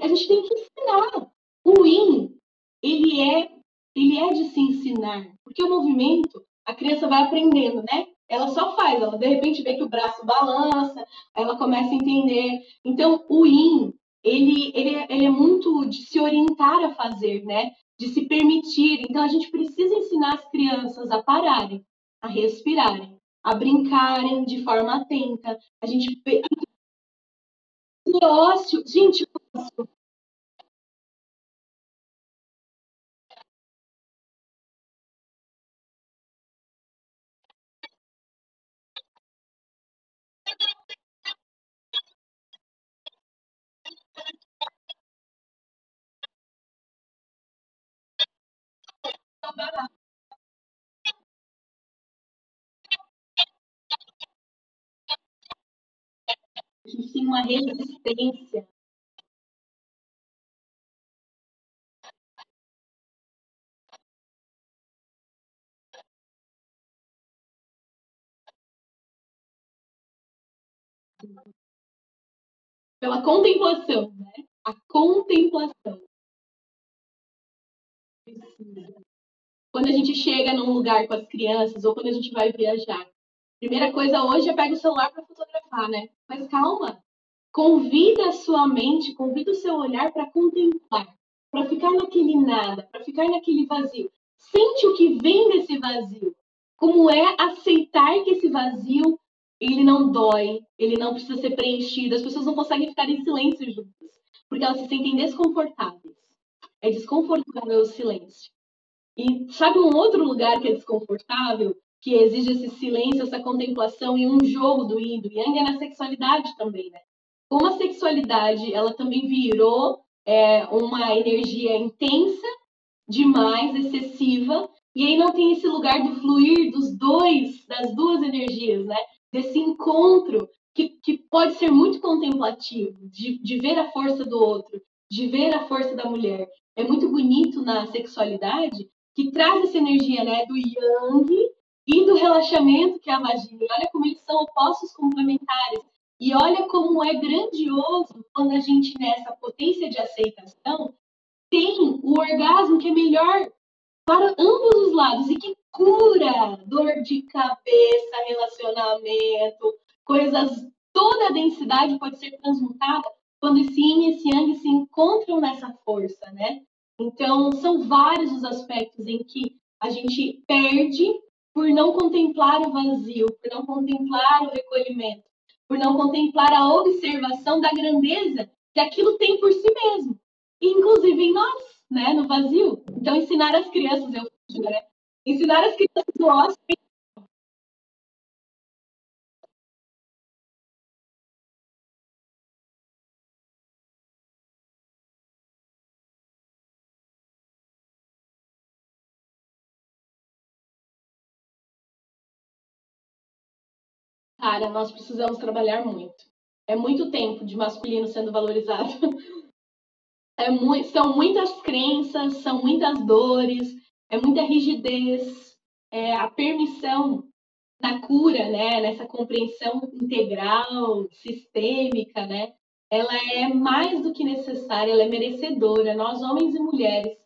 [0.00, 1.28] A gente tem que ensinar.
[1.64, 2.38] O IN,
[2.80, 3.50] ele é,
[3.96, 8.06] ele é de se ensinar, porque o movimento a criança vai aprendendo, né?
[8.28, 11.04] Ela só faz, ela de repente vê que o braço balança,
[11.34, 12.60] ela começa a entender.
[12.84, 17.72] Então, o IN, ele, ele, ele é muito de se orientar a fazer, né?
[17.98, 19.06] De se permitir.
[19.08, 21.84] Então, a gente precisa ensinar as crianças a pararem,
[22.20, 25.58] a respirarem, a brincarem de forma atenta.
[25.80, 26.20] A gente.
[28.06, 29.88] O ócio, gente, o ócio
[49.58, 49.88] A
[56.88, 58.68] gente tem uma resistência.
[73.00, 74.32] Pela contemplação, né?
[74.64, 76.02] A contemplação.
[78.24, 79.07] Precisa.
[79.78, 83.06] Quando a gente chega num lugar com as crianças ou quando a gente vai viajar,
[83.60, 86.08] primeira coisa hoje é pegar o celular para fotografar, né?
[86.28, 87.00] Mas calma,
[87.52, 91.06] convida a sua mente, convida o seu olhar para contemplar,
[91.48, 94.10] para ficar naquele nada, para ficar naquele vazio.
[94.36, 96.34] Sente o que vem desse vazio.
[96.76, 99.16] Como é aceitar que esse vazio
[99.60, 102.16] ele não dói, ele não precisa ser preenchido.
[102.16, 104.10] As pessoas não conseguem ficar em silêncio juntas,
[104.48, 106.16] porque elas se sentem desconfortáveis.
[106.82, 108.57] É desconfortável o silêncio.
[109.18, 111.74] E sabe um outro lugar que é desconfortável?
[112.00, 116.56] que exige esse silêncio, essa contemplação e um jogo do yin yang é na sexualidade
[116.56, 117.00] também, né?
[117.48, 122.46] Como a sexualidade, ela também virou é, uma energia intensa,
[123.08, 128.84] demais, excessiva, e aí não tem esse lugar do fluir dos dois, das duas energias,
[128.84, 128.96] né?
[129.32, 134.80] Desse encontro que, que pode ser muito contemplativo, de, de ver a força do outro,
[135.10, 136.46] de ver a força da mulher.
[136.76, 138.88] É muito bonito na sexualidade
[139.18, 141.50] que traz essa energia, né, do yang
[141.88, 143.64] e do relaxamento, que é a vagina.
[143.64, 145.80] E olha como eles são opostos complementares.
[146.20, 150.94] E olha como é grandioso quando a gente, nessa potência de aceitação,
[151.50, 153.50] tem o orgasmo que é melhor
[154.06, 160.64] para ambos os lados e que cura dor de cabeça, relacionamento, coisas.
[160.92, 163.10] Toda a densidade pode ser transmutada
[163.40, 166.62] quando esse yin e esse yang se encontram nessa força, né?
[166.98, 171.06] Então, são vários os aspectos em que a gente perde
[171.54, 175.24] por não contemplar o vazio, por não contemplar o recolhimento,
[175.68, 180.18] por não contemplar a observação da grandeza que aquilo tem por si mesmo,
[180.60, 182.84] inclusive em nós, né, no vazio.
[182.90, 184.22] Então, ensinar as crianças, eu
[184.60, 184.82] né?
[185.24, 186.58] ensinar as crianças no ócio
[204.38, 206.24] Cara, nós precisamos trabalhar muito.
[206.66, 208.88] É muito tempo de masculino sendo valorizado.
[210.40, 213.74] É muito, são muitas crenças, são muitas dores,
[214.08, 215.58] é muita rigidez,
[215.90, 217.24] é a permissão
[217.80, 222.54] na cura, né, nessa compreensão integral, sistêmica, né,
[222.90, 225.94] ela é mais do que necessária, ela é merecedora.
[225.94, 227.16] Nós, homens e mulheres,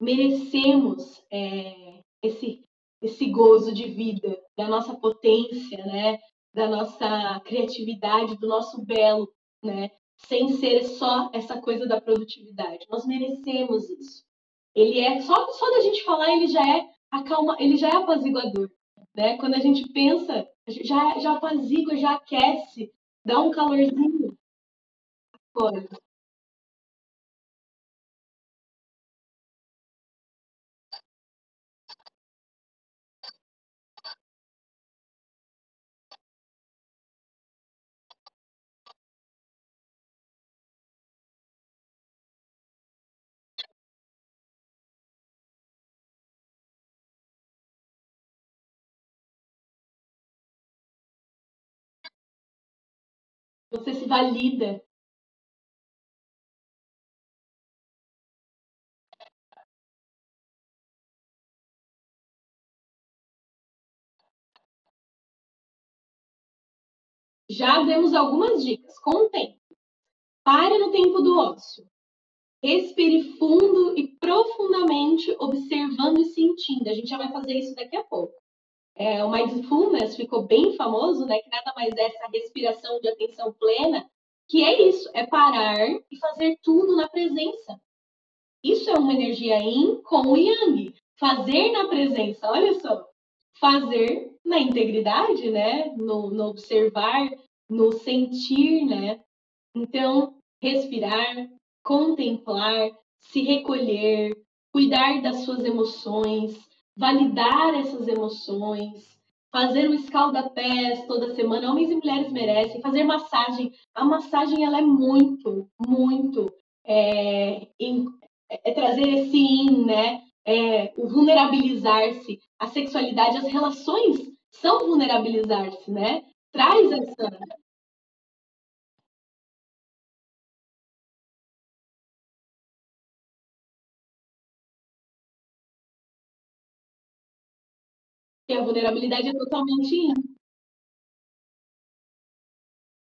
[0.00, 2.64] merecemos é, esse,
[3.02, 6.18] esse gozo de vida, da nossa potência, né,
[6.54, 9.32] da nossa criatividade, do nosso belo,
[9.62, 12.86] né, sem ser só essa coisa da produtividade.
[12.90, 14.24] Nós merecemos isso.
[14.74, 18.70] Ele é só só da gente falar, ele já é acalma, ele já é apaziguador,
[19.14, 19.36] né?
[19.38, 22.92] Quando a gente pensa, já já apazigua, já aquece,
[23.24, 24.36] dá um calorzinho.
[25.54, 25.88] Agora,
[53.70, 54.82] você se valida.
[67.48, 68.98] Já demos algumas dicas.
[69.00, 69.58] Com o tempo.
[70.44, 71.86] Pare no tempo do ócio.
[72.62, 76.88] Respire fundo e profundamente, observando e sentindo.
[76.88, 78.39] A gente já vai fazer isso daqui a pouco.
[79.00, 81.38] É, o mindfulness ficou bem famoso, né?
[81.38, 84.06] Que nada mais é essa respiração de atenção plena,
[84.46, 87.80] que é isso, é parar e fazer tudo na presença.
[88.62, 90.94] Isso é uma energia yin com o yang.
[91.18, 93.08] Fazer na presença, olha só.
[93.58, 95.94] Fazer na integridade, né?
[95.96, 97.30] No, no observar,
[97.70, 99.18] no sentir, né?
[99.74, 101.48] Então, respirar,
[101.82, 104.36] contemplar, se recolher,
[104.70, 106.69] cuidar das suas emoções,
[107.00, 109.18] validar essas emoções,
[109.50, 111.70] fazer o escalda-pés toda semana.
[111.70, 113.72] Homens e mulheres merecem fazer massagem.
[113.94, 116.52] A massagem ela é muito, muito
[116.84, 117.66] é,
[118.50, 120.20] é trazer esse in, né?
[120.44, 124.18] É, o vulnerabilizar-se, a sexualidade, as relações
[124.50, 126.22] são vulnerabilizar-se, né?
[126.52, 127.38] Traz essa
[138.60, 140.12] a vulnerabilidade é totalmente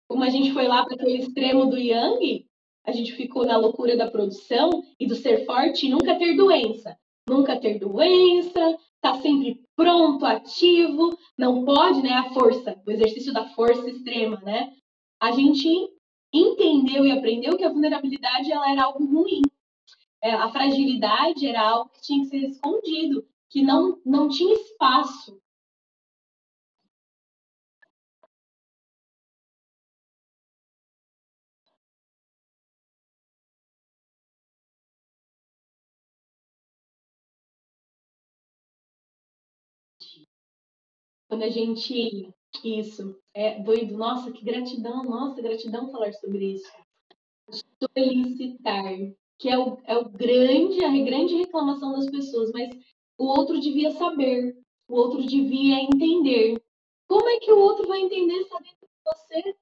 [0.09, 2.47] como a gente foi lá para aquele extremo do Yang,
[2.85, 6.97] a gente ficou na loucura da produção e do ser forte e nunca ter doença.
[7.29, 12.13] Nunca ter doença, tá sempre pronto, ativo, não pode, né?
[12.13, 14.73] A força, o exercício da força extrema, né?
[15.21, 15.69] A gente
[16.33, 19.43] entendeu e aprendeu que a vulnerabilidade ela era algo ruim.
[20.23, 25.41] É, a fragilidade era algo que tinha que ser escondido, que não, não tinha espaço.
[41.29, 42.31] Quando a gente.
[42.65, 43.97] Isso, é doido.
[43.97, 46.73] Nossa, que gratidão, nossa, gratidão falar sobre isso.
[47.97, 48.95] Solicitar,
[49.39, 52.71] que é o, é o grande, a grande reclamação das pessoas, mas
[53.19, 54.57] o outro devia saber,
[54.89, 56.63] o outro devia entender.
[57.09, 59.57] Como é que o outro vai entender se está dentro de você?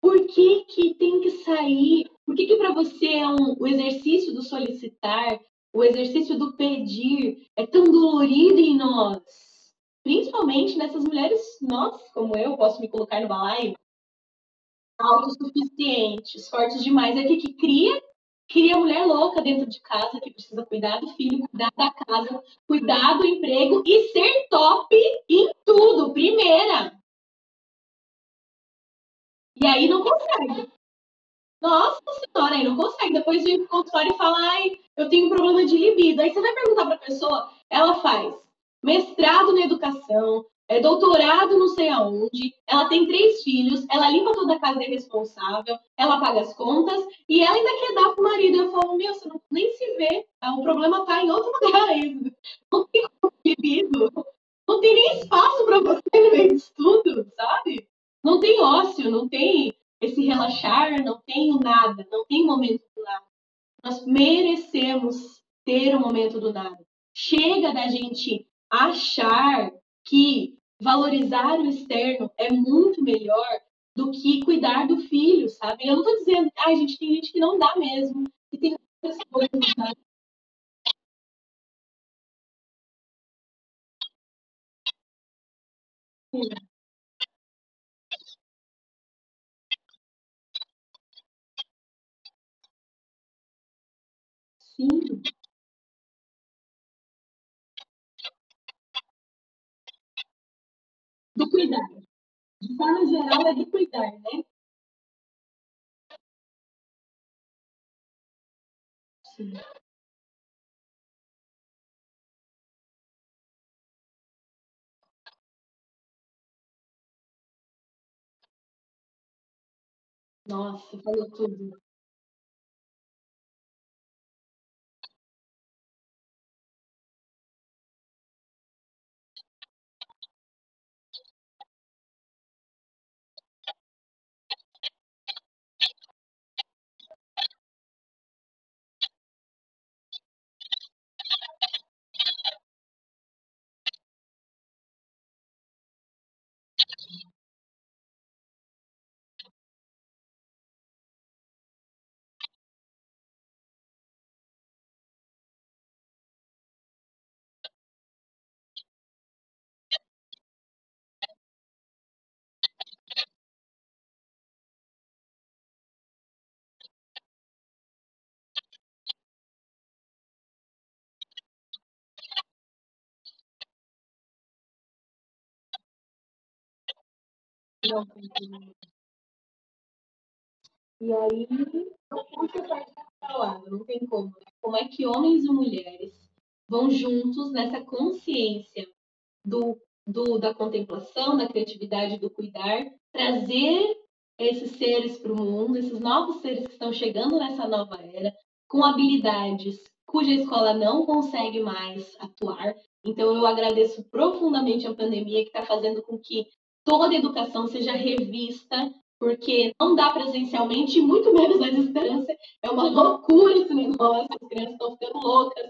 [0.00, 2.08] Por que, que tem que sair?
[2.24, 5.40] Por que, que para você é um, o exercício do solicitar,
[5.72, 9.22] o exercício do pedir é tão dolorido em nós?
[10.02, 13.74] Principalmente nessas mulheres, nós, como eu, posso me colocar no balaio,
[14.98, 18.00] autossuficientes, fortes demais, é que, que cria
[18.48, 23.18] Cria mulher louca dentro de casa que precisa cuidar do filho, cuidar da casa, cuidar
[23.18, 24.94] do emprego e ser top
[25.28, 26.96] em tudo, primeira.
[29.56, 30.70] E aí não consegue.
[31.60, 32.00] Nossa
[32.32, 33.14] senhora, aí não consegue.
[33.14, 36.22] Depois vem pro consultório e fala, ai, eu tenho um problema de libido.
[36.22, 38.34] Aí você vai perguntar pra pessoa, ela faz
[38.82, 44.54] mestrado na educação, é doutorado não sei aonde, ela tem três filhos, ela limpa toda
[44.54, 48.56] a casa, é responsável, ela paga as contas e ela ainda quer dar pro marido.
[48.56, 51.88] Eu falo, meu, você não, nem se vê, ah, o problema tá em outro lugar
[51.88, 52.34] ainda.
[52.72, 53.04] Não tem
[53.44, 54.12] libido,
[54.66, 57.88] não tem nem espaço para você no meio tudo, sabe?
[58.22, 63.02] Não tem ócio, não tem esse relaxar, não tem o nada, não tem momento do
[63.04, 63.24] nada.
[63.84, 66.78] Nós merecemos ter o momento do nada.
[67.14, 69.70] Chega da gente achar
[70.06, 73.46] que valorizar o externo é muito melhor
[73.96, 75.86] do que cuidar do filho, sabe?
[75.88, 78.76] Eu não tô dizendo, ai, ah, gente, tem gente que não dá mesmo, e tem
[79.02, 79.96] outras coisas, sabe?
[86.32, 86.66] Sim.
[94.58, 95.22] Sim.
[101.36, 101.88] Do cuidar.
[102.60, 104.44] De forma geral, é do cuidar, né?
[109.36, 109.52] Sim.
[120.46, 121.78] Nossa, falou tudo.
[181.00, 181.46] E aí,
[182.08, 182.62] puxa
[183.20, 184.26] para lado, não tem como.
[184.26, 184.46] Né?
[184.60, 186.12] Como é que homens e mulheres
[186.68, 188.86] vão juntos nessa consciência
[189.44, 193.96] do, do da contemplação, da criatividade, do cuidar, trazer
[194.38, 198.32] esses seres para o mundo, esses novos seres que estão chegando nessa nova era,
[198.68, 202.74] com habilidades cuja escola não consegue mais atuar.
[203.04, 206.46] Então, eu agradeço profundamente a pandemia que está fazendo com que
[206.86, 212.34] toda a educação seja revista, porque não dá presencialmente, muito menos à distância.
[212.62, 215.66] É uma loucura esse negócio, as crianças estão ficando loucas.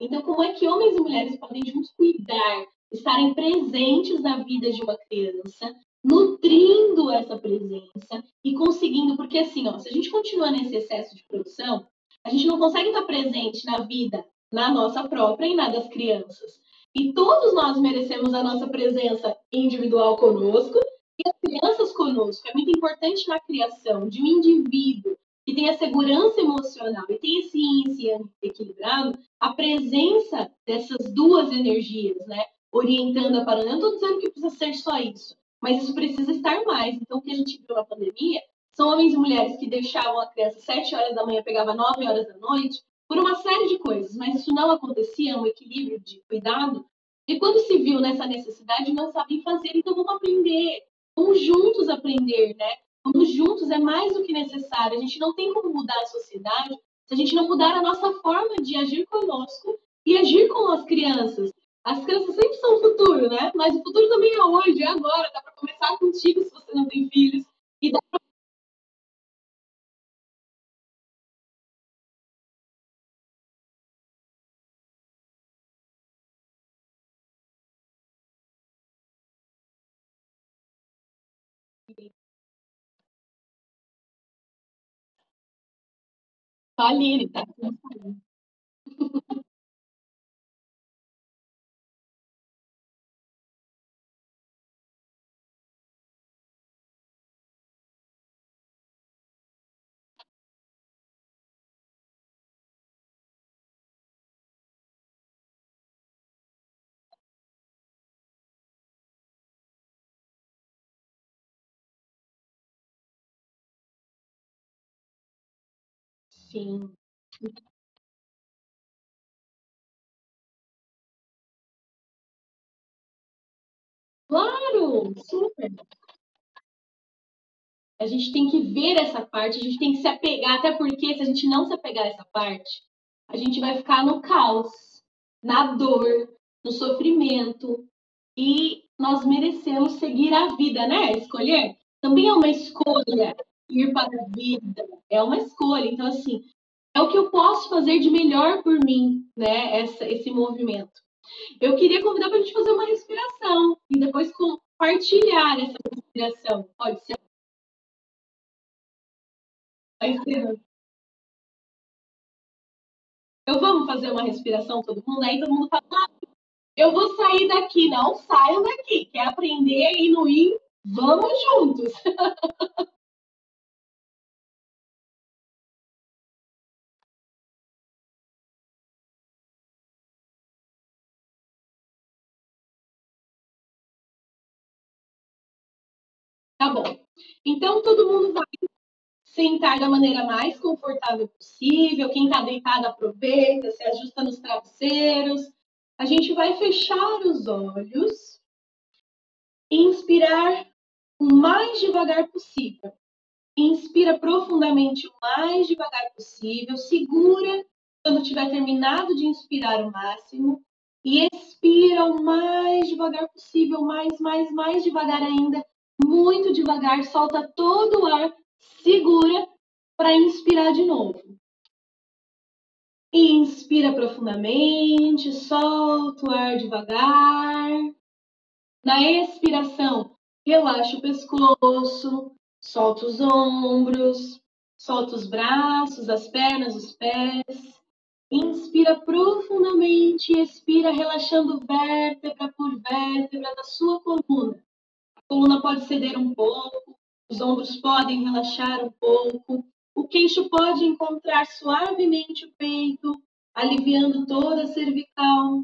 [0.00, 4.82] Então, como é que homens e mulheres podem juntos cuidar, estarem presentes na vida de
[4.82, 10.74] uma criança, nutrindo essa presença e conseguindo, porque assim, ó, se a gente continua nesse
[10.76, 11.86] excesso de produção,
[12.24, 16.60] a gente não consegue estar presente na vida, na nossa própria e na das crianças.
[16.94, 20.78] E todos nós merecemos a nossa presença individual conosco
[21.18, 22.48] e as crianças conosco.
[22.48, 27.58] É muito importante na criação de um indivíduo que tenha segurança emocional e tenha esse
[27.58, 28.10] índice
[28.42, 32.44] equilibrado, a presença dessas duas energias, né?
[32.70, 33.66] Orientando a parada.
[33.66, 36.94] Eu não estou dizendo que precisa ser só isso, mas isso precisa estar mais.
[36.94, 38.40] Então, o que a gente viu na pandemia
[38.72, 42.26] são homens e mulheres que deixavam a criança sete horas da manhã, pegava nove horas
[42.28, 46.86] da noite, por uma série de coisas, mas isso não acontecia, um equilíbrio de cuidado.
[47.30, 50.82] E quando se viu nessa necessidade, não sabem fazer, então vamos aprender,
[51.14, 52.72] vamos juntos aprender, né?
[53.04, 54.98] Vamos juntos, é mais do que necessário.
[54.98, 56.74] A gente não tem como mudar a sociedade
[57.06, 60.84] se a gente não mudar a nossa forma de agir conosco e agir com as
[60.86, 61.52] crianças.
[61.84, 63.52] As crianças sempre são o futuro, né?
[63.54, 65.30] Mas o futuro também é hoje, é agora.
[65.32, 67.44] Dá para começar contigo se você não tem filhos.
[67.80, 68.00] E dá
[81.94, 82.10] pra
[86.76, 87.44] Falir, tá?
[116.50, 116.94] Sim.
[124.28, 125.70] Claro, super.
[128.00, 131.14] A gente tem que ver essa parte, a gente tem que se apegar, até porque
[131.14, 132.82] se a gente não se apegar a essa parte,
[133.28, 134.70] a gente vai ficar no caos,
[135.42, 136.28] na dor,
[136.64, 137.86] no sofrimento.
[138.36, 141.12] E nós merecemos seguir a vida, né?
[141.12, 143.36] Escolher também é uma escolha
[143.70, 145.86] ir para a vida, é uma escolha.
[145.86, 146.42] Então, assim,
[146.94, 149.80] é o que eu posso fazer de melhor por mim, né?
[149.80, 151.00] Essa, esse movimento.
[151.60, 156.68] Eu queria convidar para a gente fazer uma respiração e depois compartilhar essa respiração.
[156.76, 157.16] Pode ser?
[163.46, 166.08] Eu vamos fazer uma respiração todo mundo, aí todo mundo fala, ah,
[166.76, 167.88] eu vou sair daqui.
[167.88, 169.06] Não, saiam daqui.
[169.06, 170.58] Quer aprender e no ir?
[170.84, 171.92] Vamos juntos.
[186.60, 186.84] Tá bom.
[187.42, 188.44] Então, todo mundo vai
[189.24, 192.10] sentar da maneira mais confortável possível.
[192.10, 195.40] Quem está deitado, aproveita, se ajusta nos travesseiros.
[195.96, 198.42] A gente vai fechar os olhos
[199.70, 200.66] inspirar
[201.18, 202.92] o mais devagar possível.
[203.56, 206.76] Inspira profundamente o mais devagar possível.
[206.76, 207.64] Segura
[208.04, 210.62] quando tiver terminado de inspirar o máximo.
[211.02, 215.64] E expira o mais devagar possível, mais, mais, mais devagar ainda,
[216.04, 218.34] muito devagar, solta todo o ar,
[218.82, 219.48] segura
[219.96, 221.20] para inspirar de novo.
[223.12, 227.70] Inspira profundamente, solta o ar devagar.
[228.84, 234.40] Na expiração, relaxa o pescoço, solta os ombros,
[234.78, 237.80] solta os braços, as pernas, os pés.
[238.30, 244.62] Inspira profundamente, expira relaxando vértebra por vértebra da sua coluna
[245.30, 246.98] coluna pode ceder um pouco,
[247.30, 249.64] os ombros podem relaxar um pouco,
[249.94, 253.16] o queixo pode encontrar suavemente o peito,
[253.54, 255.62] aliviando toda a cervical.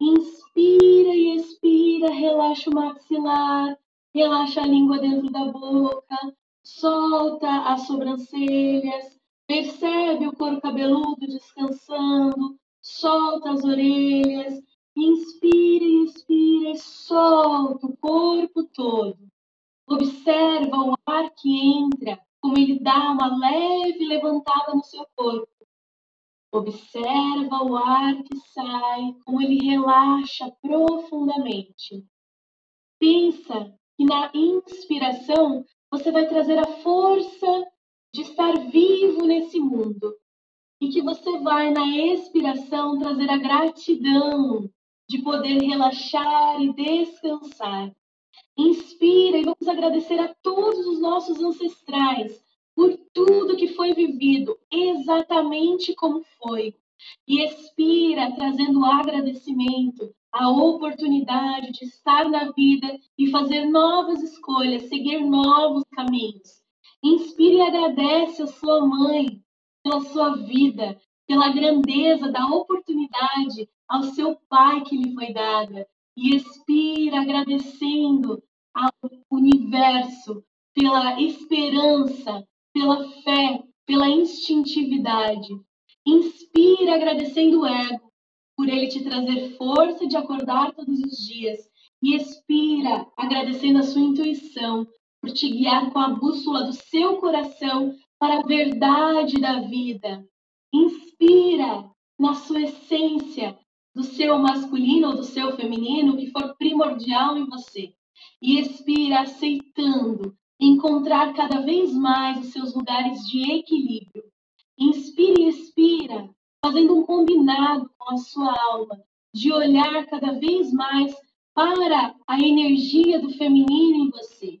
[0.00, 3.78] Inspira e expira, relaxa o maxilar,
[4.14, 6.16] relaxa a língua dentro da boca,
[6.64, 14.62] solta as sobrancelhas, percebe o couro cabeludo descansando, solta as orelhas,
[14.94, 19.18] Inspira, inspira e solta o corpo todo.
[19.88, 25.48] Observa o ar que entra, como ele dá uma leve levantada no seu corpo.
[26.52, 32.06] Observa o ar que sai, como ele relaxa profundamente.
[33.00, 37.66] Pensa que na inspiração você vai trazer a força
[38.14, 40.14] de estar vivo nesse mundo
[40.80, 44.70] e que você vai na expiração trazer a gratidão
[45.12, 47.92] de poder relaxar e descansar.
[48.56, 52.42] Inspira e vamos agradecer a todos os nossos ancestrais
[52.74, 56.74] por tudo que foi vivido, exatamente como foi.
[57.28, 65.20] E expira, trazendo agradecimento, a oportunidade de estar na vida e fazer novas escolhas, seguir
[65.20, 66.62] novos caminhos.
[67.04, 69.42] Inspire e agradece a sua mãe
[69.84, 75.86] pela sua vida, pela grandeza da oportunidade ao seu Pai que lhe foi dada
[76.16, 78.42] e expira agradecendo
[78.74, 78.90] ao
[79.30, 80.42] universo
[80.74, 85.48] pela esperança, pela fé, pela instintividade.
[86.06, 88.10] Inspira agradecendo o ego
[88.56, 91.58] por ele te trazer força de acordar todos os dias
[92.02, 94.86] e expira agradecendo a sua intuição
[95.20, 100.26] por te guiar com a bússola do seu coração para a verdade da vida.
[100.72, 103.58] Inspira na sua essência
[103.94, 107.94] do seu masculino ou do seu feminino, que for primordial em você.
[108.40, 114.24] E expira aceitando encontrar cada vez mais os seus lugares de equilíbrio.
[114.78, 116.30] Inspira e expira,
[116.64, 119.02] fazendo um combinado com a sua alma,
[119.34, 121.14] de olhar cada vez mais
[121.54, 124.60] para a energia do feminino em você.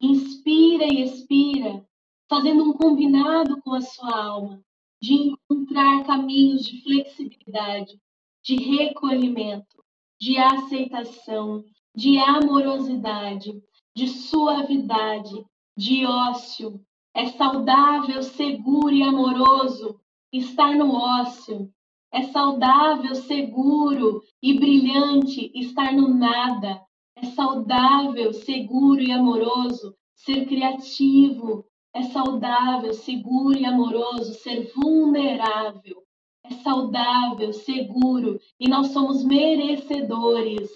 [0.00, 1.86] Inspira e expira,
[2.28, 4.60] fazendo um combinado com a sua alma,
[5.00, 8.00] de encontrar caminhos de flexibilidade,
[8.48, 9.84] de recolhimento,
[10.18, 11.62] de aceitação,
[11.94, 13.62] de amorosidade,
[13.94, 15.44] de suavidade,
[15.76, 16.80] de ócio.
[17.14, 20.00] É saudável, seguro e amoroso
[20.32, 21.70] estar no ócio.
[22.10, 26.80] É saudável, seguro e brilhante estar no nada.
[27.16, 31.66] É saudável, seguro e amoroso ser criativo.
[31.92, 36.07] É saudável, seguro e amoroso ser vulnerável
[36.56, 40.70] saudável, seguro e nós somos merecedores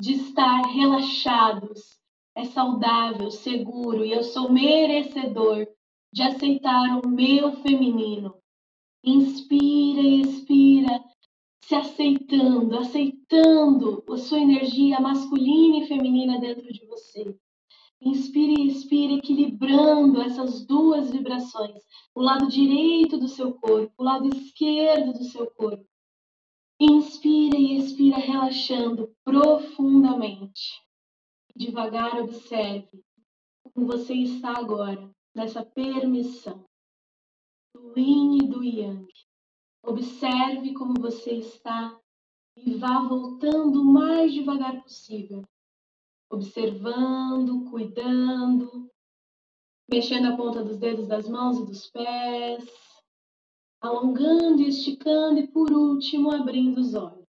[0.00, 1.96] de estar relaxados.
[2.34, 5.66] É saudável, seguro e eu sou merecedor
[6.12, 8.34] de aceitar o meu feminino.
[9.04, 11.02] Inspira e expira,
[11.62, 17.36] se aceitando, aceitando a sua energia masculina e feminina dentro de você.
[18.00, 21.82] Inspire e expire, equilibrando essas duas vibrações,
[22.14, 25.86] o lado direito do seu corpo, o lado esquerdo do seu corpo.
[26.78, 30.84] Inspira e expira relaxando profundamente.
[31.56, 33.02] Devagar observe
[33.62, 36.64] como você está agora, nessa permissão
[37.74, 39.06] do yin e do yang.
[39.82, 41.98] Observe como você está
[42.56, 45.42] e vá voltando o mais devagar possível.
[46.30, 48.90] Observando, cuidando,
[49.88, 52.64] mexendo a ponta dos dedos das mãos e dos pés,
[53.80, 57.26] alongando e esticando e por último abrindo os olhos.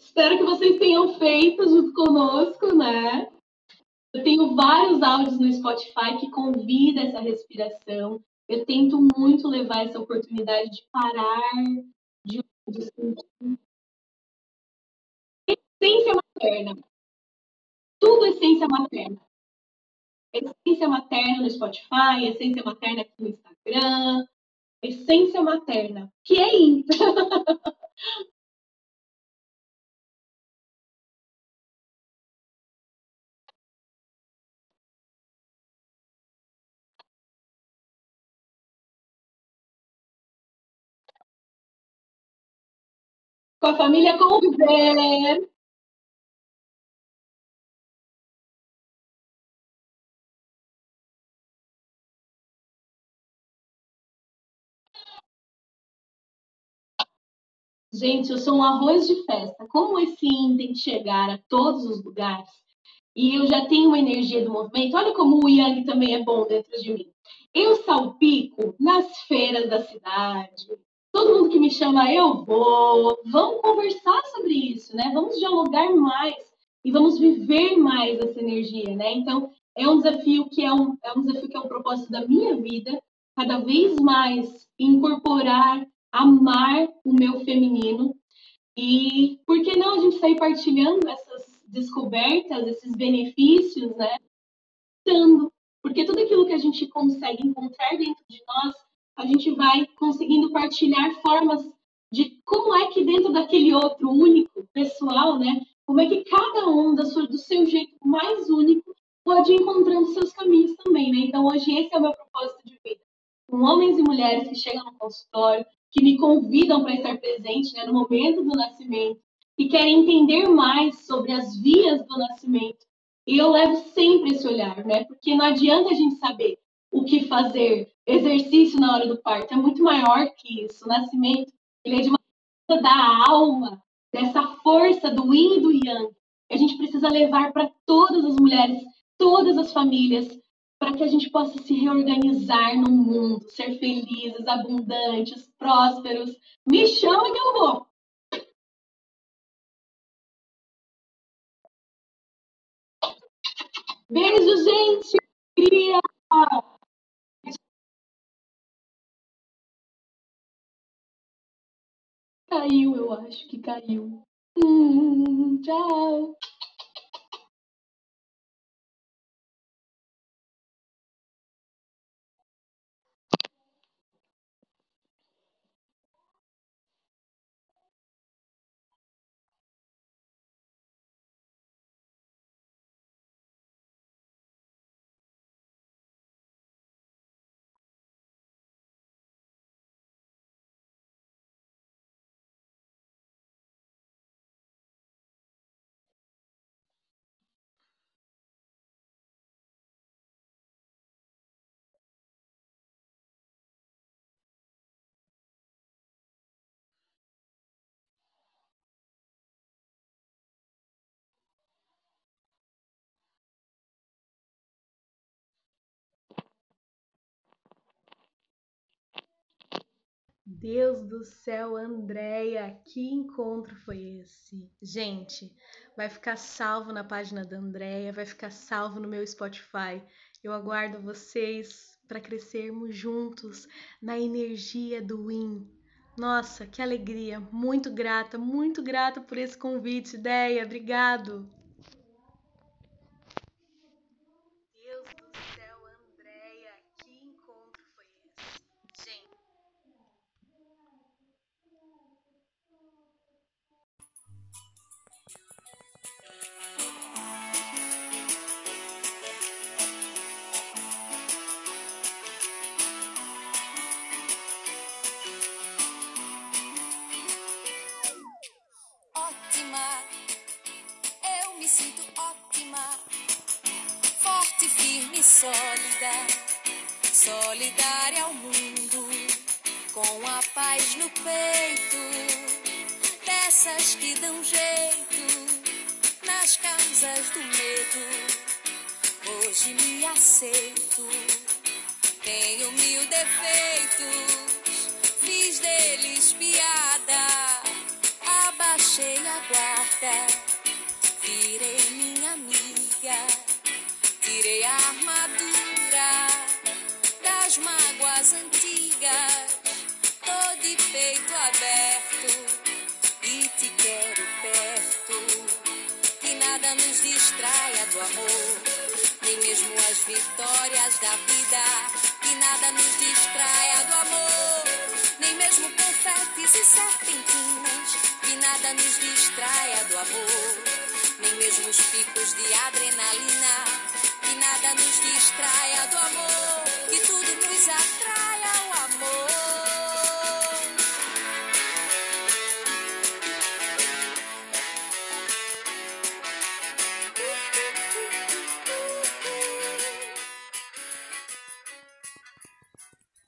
[0.00, 3.28] Espero que vocês tenham feito junto conosco, né?
[4.14, 8.22] Eu tenho vários áudios no Spotify que convida essa respiração.
[8.48, 11.52] Eu tento muito levar essa oportunidade de parar,
[12.24, 12.40] de.
[12.66, 13.22] Essência
[16.14, 16.74] materna.
[18.00, 19.20] Tudo essência materna.
[20.32, 24.26] Essência materna no Spotify, essência materna aqui no Instagram.
[24.82, 26.10] Essência materna.
[26.24, 26.88] Que é isso?
[43.64, 45.48] com a família Conver.
[57.90, 59.66] Gente, eu sou um arroz de festa.
[59.68, 62.50] Como esse yin tem que chegar a todos os lugares
[63.16, 66.46] e eu já tenho uma energia do movimento, olha como o yang também é bom
[66.46, 67.06] dentro de mim.
[67.54, 70.66] Eu salpico nas feiras da cidade,
[71.14, 73.20] Todo mundo que me chama, eu vou.
[73.26, 75.12] Vamos conversar sobre isso, né?
[75.14, 76.34] Vamos dialogar mais
[76.84, 79.12] e vamos viver mais essa energia, né?
[79.12, 82.26] Então, é um desafio que é um, é um desafio que é um propósito da
[82.26, 83.00] minha vida,
[83.36, 88.16] cada vez mais incorporar, amar o meu feminino.
[88.76, 94.16] E por que não a gente sair partilhando essas descobertas, esses benefícios, né?
[95.80, 98.74] Porque tudo aquilo que a gente consegue encontrar dentro de nós
[99.16, 101.62] a gente vai conseguindo partilhar formas
[102.12, 105.60] de como é que dentro daquele outro único, pessoal, né?
[105.86, 108.94] Como é que cada um sua, do seu jeito mais único
[109.24, 111.18] pode ir encontrando seus caminhos também, né?
[111.18, 113.00] Então hoje esse é o meu propósito de vida.
[113.48, 117.84] Com homens e mulheres que chegam no consultório, que me convidam para estar presente né,
[117.84, 119.20] no momento do nascimento,
[119.56, 122.84] que querem entender mais sobre as vias do nascimento.
[123.26, 125.04] E eu levo sempre esse olhar, né?
[125.04, 126.58] Porque não adianta a gente saber
[126.94, 127.92] o que fazer.
[128.06, 130.84] Exercício na hora do parto é muito maior que isso.
[130.84, 131.52] O nascimento
[131.84, 132.18] ele é de uma
[132.68, 133.82] da alma,
[134.12, 136.14] dessa força do yin e do yang.
[136.50, 138.80] A gente precisa levar para todas as mulheres,
[139.18, 140.28] todas as famílias,
[140.78, 146.30] para que a gente possa se reorganizar no mundo, ser felizes, abundantes, prósperos.
[146.66, 147.86] Me chama que eu vou.
[154.08, 155.18] Beijo, gente!
[162.54, 164.22] Caiu, eu acho que caiu.
[164.56, 166.36] Hum, tchau.
[220.64, 224.66] Deus do céu, Andréia, que encontro foi esse?
[224.80, 225.54] Gente,
[225.94, 230.02] vai ficar salvo na página da Andréia, vai ficar salvo no meu Spotify.
[230.42, 233.68] Eu aguardo vocês para crescermos juntos
[234.00, 235.70] na energia do Win.
[236.16, 237.40] Nossa, que alegria!
[237.52, 240.64] Muito grata, muito grata por esse convite, ideia.
[240.64, 241.46] Obrigado.